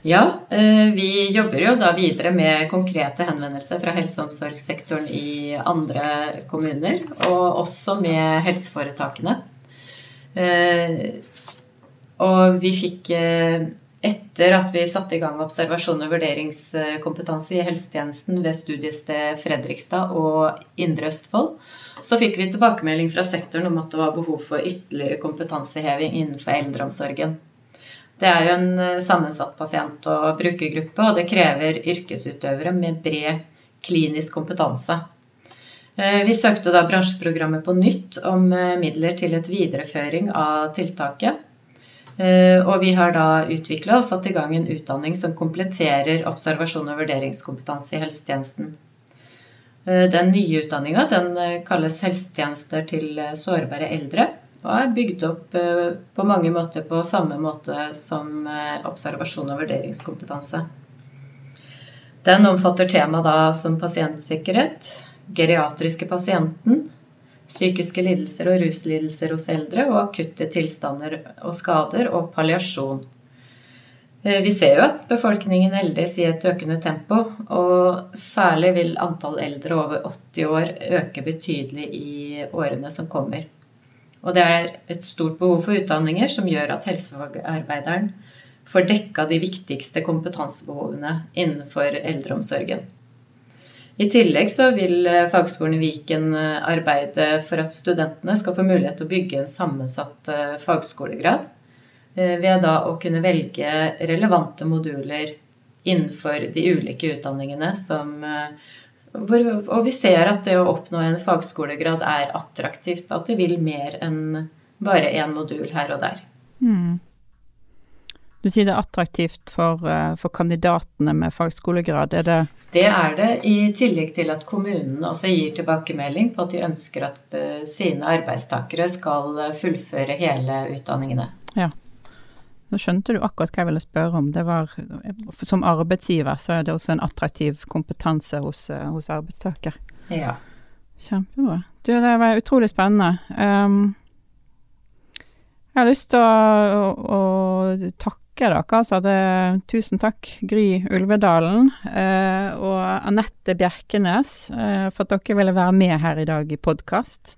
Ja, 0.01 0.23
eh, 0.49 0.89
vi 0.95 1.27
jobber 1.35 1.61
jo 1.61 1.75
da 1.77 1.91
videre 1.93 2.31
med 2.33 2.65
konkrete 2.71 3.27
henvendelser 3.29 3.83
fra 3.83 3.93
helse- 3.93 4.23
og 4.23 4.31
omsorgssektoren 4.31 5.05
i 5.13 5.53
andre 5.59 6.45
kommuner, 6.49 7.03
og 7.27 7.61
også 7.67 7.99
med 8.01 8.41
helseforetakene. 8.47 9.37
Eh, 10.33 10.97
og 12.25 12.57
vi 12.63 12.73
fikk 12.75 13.13
etter 14.01 14.53
at 14.55 14.69
vi 14.71 14.85
satte 14.87 15.17
i 15.17 15.19
gang 15.19 15.41
observasjon 15.43 15.99
og 16.05 16.13
vurderingskompetanse 16.13 17.57
i 17.57 17.65
helsetjenesten 17.67 18.39
ved 18.45 18.55
studiested 18.55 19.41
Fredrikstad 19.41 20.13
og 20.15 20.61
Indre 20.79 21.09
Østfold, 21.11 21.57
så 22.01 22.19
fikk 22.21 22.39
vi 22.39 22.47
tilbakemelding 22.47 23.11
fra 23.11 23.25
sektoren 23.27 23.67
om 23.67 23.77
at 23.81 23.91
det 23.91 23.99
var 23.99 24.15
behov 24.15 24.39
for 24.39 24.63
ytterligere 24.63 25.19
kompetanseheving 25.19 26.15
innenfor 26.21 26.55
eldreomsorgen. 26.55 27.35
Det 28.19 28.27
er 28.27 28.47
jo 28.47 28.55
en 28.55 28.71
eh, 28.83 29.03
sammensatt 29.03 29.55
pasient- 29.59 30.07
og 30.11 30.33
brukergruppe, 30.39 31.03
og 31.03 31.19
det 31.19 31.27
krever 31.27 31.79
yrkesutøvere 31.83 32.73
med 32.75 32.99
bred 33.03 33.45
klinisk 33.83 34.35
kompetanse. 34.35 34.97
Eh, 35.95 36.21
vi 36.27 36.35
søkte 36.35 36.71
da 36.75 36.85
bransjeprogrammet 36.87 37.63
på 37.63 37.75
nytt 37.75 38.19
om 38.27 38.47
eh, 38.51 38.75
midler 38.79 39.15
til 39.19 39.35
et 39.35 39.51
videreføring 39.51 40.31
av 40.35 40.73
tiltaket. 40.75 41.45
Eh, 42.19 42.59
og 42.67 42.81
vi 42.83 42.91
har 42.97 43.13
da 43.15 43.45
utvikla 43.47 44.01
og 44.01 44.03
satt 44.03 44.25
i 44.27 44.33
gang 44.35 44.51
en 44.55 44.67
utdanning 44.67 45.15
som 45.15 45.37
kompletterer 45.39 46.25
observasjon 46.27 46.89
og 46.91 46.99
vurderingskompetanse 46.99 47.95
i 47.95 48.01
helsetjenesten. 48.01 48.73
Eh, 49.85 50.03
den 50.11 50.33
nye 50.33 50.65
utdanninga 50.65 51.05
eh, 51.15 51.55
kalles 51.67 52.01
helsetjenester 52.03 52.83
til 52.91 53.23
sårbare 53.39 53.87
eldre 53.95 54.27
og 54.59 54.73
er 54.75 54.91
bygd 54.91 55.23
opp 55.23 55.53
på 55.55 56.23
mange 56.27 56.49
måter 56.51 56.83
på 56.83 56.97
samme 57.07 57.37
måte 57.39 57.93
som 57.95 58.43
observasjon 58.89 59.53
og 59.53 59.61
vurderingskompetanse. 59.61 60.59
Den 62.27 62.43
omfatter 62.49 62.89
tema 62.91 63.21
da 63.23 63.53
som 63.55 63.77
pasientsikkerhet, 63.79 64.89
geriatriske 65.31 66.09
pasienten, 66.11 66.89
psykiske 67.49 68.03
lidelser 68.05 68.51
og 68.51 68.61
ruslidelser 68.63 69.33
hos 69.33 69.49
eldre 69.51 69.87
og 69.89 69.97
akutte 70.03 70.47
tilstander 70.53 71.17
og 71.41 71.55
skader 71.57 72.11
og 72.13 72.29
palliasjon. 72.35 73.01
Eh, 74.23 74.41
vi 74.43 74.51
ser 74.51 74.75
jo 74.77 74.85
at 74.85 75.05
befolkningen 75.09 75.75
eldes 75.79 76.17
i 76.19 76.27
et 76.27 76.43
økende 76.45 76.77
tempo, 76.83 77.21
og 77.49 78.17
særlig 78.17 78.73
vil 78.75 78.97
antall 78.99 79.39
eldre 79.41 79.77
over 79.77 80.03
80 80.09 80.49
år 80.49 80.73
øke 80.99 81.23
betydelig 81.25 81.87
i 81.95 82.43
årene 82.51 82.91
som 82.91 83.07
kommer. 83.11 83.47
Og 84.19 84.35
det 84.35 84.43
er 84.43 84.67
et 84.91 85.03
stort 85.03 85.39
behov 85.39 85.63
for 85.63 85.79
utdanninger 85.79 86.27
som 86.31 86.47
gjør 86.49 86.75
at 86.75 86.89
helsefagarbeideren 86.89 88.11
får 88.69 88.87
dekka 88.89 89.25
de 89.29 89.39
viktigste 89.41 90.03
kompetansebehovene 90.05 91.15
innenfor 91.33 91.95
eldreomsorgen. 92.03 92.83
I 93.99 94.07
tillegg 94.07 94.47
så 94.51 94.69
vil 94.71 95.03
eh, 95.07 95.27
Fagskolen 95.31 95.75
i 95.75 95.83
Viken 95.83 96.31
eh, 96.33 96.57
arbeide 96.63 97.31
for 97.45 97.59
at 97.59 97.75
studentene 97.75 98.37
skal 98.39 98.55
få 98.55 98.63
mulighet 98.63 99.01
til 99.01 99.09
å 99.09 99.13
bygge 99.13 99.41
en 99.41 99.49
sammensatt 99.49 100.31
fagskolegrad 100.63 101.49
Eh, 102.19 102.37
ved 102.41 102.63
da 102.65 102.75
å 102.89 102.97
kunne 103.01 103.21
velge 103.23 103.71
relevante 104.09 104.67
moduler 104.67 105.35
innenfor 105.87 106.49
de 106.53 106.65
ulike 106.73 107.13
utdanningene 107.15 107.73
som 107.79 108.17
og 109.09 109.79
vi 109.87 109.91
ser 109.95 110.27
at 110.29 110.43
det 110.45 110.53
å 110.59 110.67
oppnå 110.69 110.99
en 111.01 111.15
fagskolegrad 111.23 112.03
er 112.05 112.33
attraktivt. 112.37 113.07
At 113.09 113.25
det 113.25 113.39
vil 113.39 113.55
mer 113.57 113.95
enn 114.05 114.49
bare 114.77 115.09
én 115.17 115.33
modul 115.33 115.65
her 115.73 115.95
og 115.95 116.03
der. 116.03 116.19
Mm. 116.61 116.99
Du 118.41 118.47
sier 118.47 118.67
det 118.67 118.71
er 118.71 118.79
attraktivt 118.79 119.51
for, 119.51 119.81
eh, 119.83 120.13
for, 120.15 120.31
kandidatene 120.31 121.13
med 121.13 121.33
fagskolegrad. 121.35 122.13
Er 122.13 122.23
det 122.23 122.39
Det 122.71 122.85
er 122.85 123.15
det, 123.17 123.29
i 123.49 123.73
tillegg 123.73 124.13
til 124.15 124.29
at 124.29 124.45
kommunen 124.45 125.03
også 125.03 125.27
gir 125.27 125.51
tilbakemelding 125.57 126.35
på 126.35 126.45
at 126.45 126.51
de 126.53 126.63
ønsker 126.63 127.07
at 127.07 127.35
sine 127.65 128.05
arbeidstakere 128.05 128.85
skal 128.89 129.53
fullføre 129.57 130.15
hele 130.21 130.67
utdanningene. 130.75 131.31
Ja. 131.57 131.71
Nå 132.69 132.77
skjønte 132.77 133.15
du 133.15 133.23
akkurat 133.25 133.49
hva 133.53 133.63
jeg 133.63 133.69
ville 133.71 133.81
spørre 133.81 134.19
om. 134.19 134.29
Det 134.33 134.43
var, 134.45 134.69
Som 135.41 135.65
arbeidsgiver 135.65 136.37
så 136.37 136.59
er 136.59 136.67
det 136.67 136.75
også 136.75 136.93
en 136.93 137.03
attraktiv 137.05 137.65
kompetanse 137.69 138.41
hos, 138.43 138.69
eh, 138.69 138.85
hos 138.93 139.09
arbeidstaker. 139.09 139.73
Ja. 140.13 140.35
Kjempebra. 140.99 141.63
Du, 141.83 141.93
det 141.93 142.17
var 142.19 142.37
utrolig 142.37 142.69
spennende. 142.69 143.17
Um, 143.31 143.95
jeg 145.73 145.79
har 145.79 145.87
lyst 145.87 146.09
til 146.11 146.19
å, 146.19 146.89
å, 146.91 147.19
å 147.79 147.91
takke 147.97 148.28
dere. 148.39 148.61
Altså 148.63 148.99
det, 149.03 149.17
tusen 149.71 150.01
takk, 150.01 150.27
Gry 150.47 150.81
Ulvedalen 150.95 151.69
eh, 151.91 152.55
og 152.55 152.79
Anette 152.81 153.55
Bjerkenes, 153.59 154.37
eh, 154.53 154.87
for 154.93 155.05
at 155.05 155.13
dere 155.17 155.37
ville 155.39 155.55
være 155.55 155.75
med 155.75 155.95
her 156.03 156.21
i 156.21 156.27
dag 156.29 156.51
i 156.51 156.59
podkast. 156.59 157.35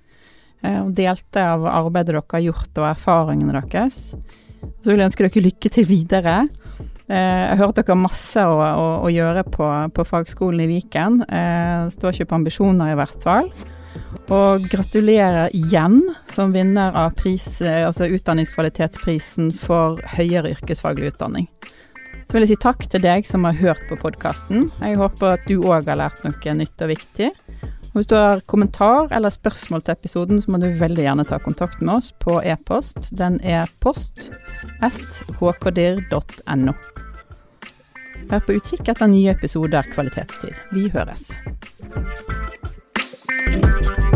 Eh, 0.61 0.79
og 0.83 0.93
delte 0.97 1.43
av 1.43 1.65
arbeidet 1.69 2.13
dere 2.13 2.25
har 2.35 2.45
gjort 2.45 2.81
og 2.81 2.89
erfaringene 2.91 3.57
deres. 3.57 4.13
Så 4.61 4.91
vil 4.91 5.01
jeg 5.01 5.09
ønske 5.09 5.27
dere 5.27 5.45
lykke 5.47 5.73
til 5.73 5.87
videre. 5.89 6.37
Eh, 7.11 7.17
jeg 7.17 7.57
har 7.57 7.61
hørt 7.65 7.79
dere 7.79 7.95
har 7.95 8.01
masse 8.01 8.45
å, 8.47 8.57
å, 8.61 8.87
å 9.07 9.11
gjøre 9.11 9.43
på, 9.49 9.67
på, 9.95 10.07
fagskolen 10.07 10.63
i 10.63 10.69
Viken. 10.69 11.21
Eh, 11.25 11.87
det 11.87 11.95
står 11.97 12.15
ikke 12.15 12.31
på 12.31 12.41
ambisjoner, 12.41 12.93
i 12.93 12.99
hvert 12.99 13.25
fall. 13.25 13.51
Og 14.31 14.63
gratulerer 14.71 15.51
igjen 15.57 16.01
som 16.31 16.53
vinner 16.55 16.95
av 16.95 17.17
pris, 17.19 17.45
eh, 17.61 17.83
altså 17.87 18.07
utdanningskvalitetsprisen 18.07 19.51
for 19.65 19.99
høyere 20.15 20.53
yrkesfaglig 20.55 21.11
utdanning. 21.11 21.49
Så 22.31 22.37
vil 22.37 22.45
jeg 22.45 22.53
si 22.53 22.61
takk 22.63 22.85
til 22.87 23.03
deg 23.03 23.27
som 23.27 23.43
har 23.43 23.57
hørt 23.59 23.83
på 23.89 23.97
podkasten. 23.99 24.69
Jeg 24.79 24.95
håper 25.01 25.33
at 25.35 25.43
du 25.49 25.57
òg 25.65 25.89
har 25.91 25.99
lært 25.99 26.21
noe 26.23 26.53
nytt 26.55 26.83
og 26.85 26.93
viktig. 26.93 27.27
Og 27.91 27.97
hvis 27.99 28.07
du 28.07 28.15
har 28.15 28.39
kommentar 28.47 29.11
eller 29.11 29.33
spørsmål 29.35 29.83
til 29.83 29.97
episoden, 29.97 30.39
så 30.39 30.53
må 30.53 30.61
du 30.61 30.69
veldig 30.79 31.03
gjerne 31.03 31.27
ta 31.27 31.41
kontakt 31.43 31.83
med 31.83 31.97
oss 31.97 32.13
på 32.23 32.37
e-post. 32.39 33.11
Den 33.19 33.41
er 33.43 33.67
post 33.83 34.29
hkdir.no. 34.79 36.77
Vær 38.31 38.45
på 38.47 38.55
utkikk 38.55 38.93
etter 38.93 39.11
nye 39.11 39.35
episoder 39.35 39.91
Kvalitetstid. 39.91 40.55
Vi 40.71 40.87
høres. 40.95 41.33
Bye. 43.59 44.10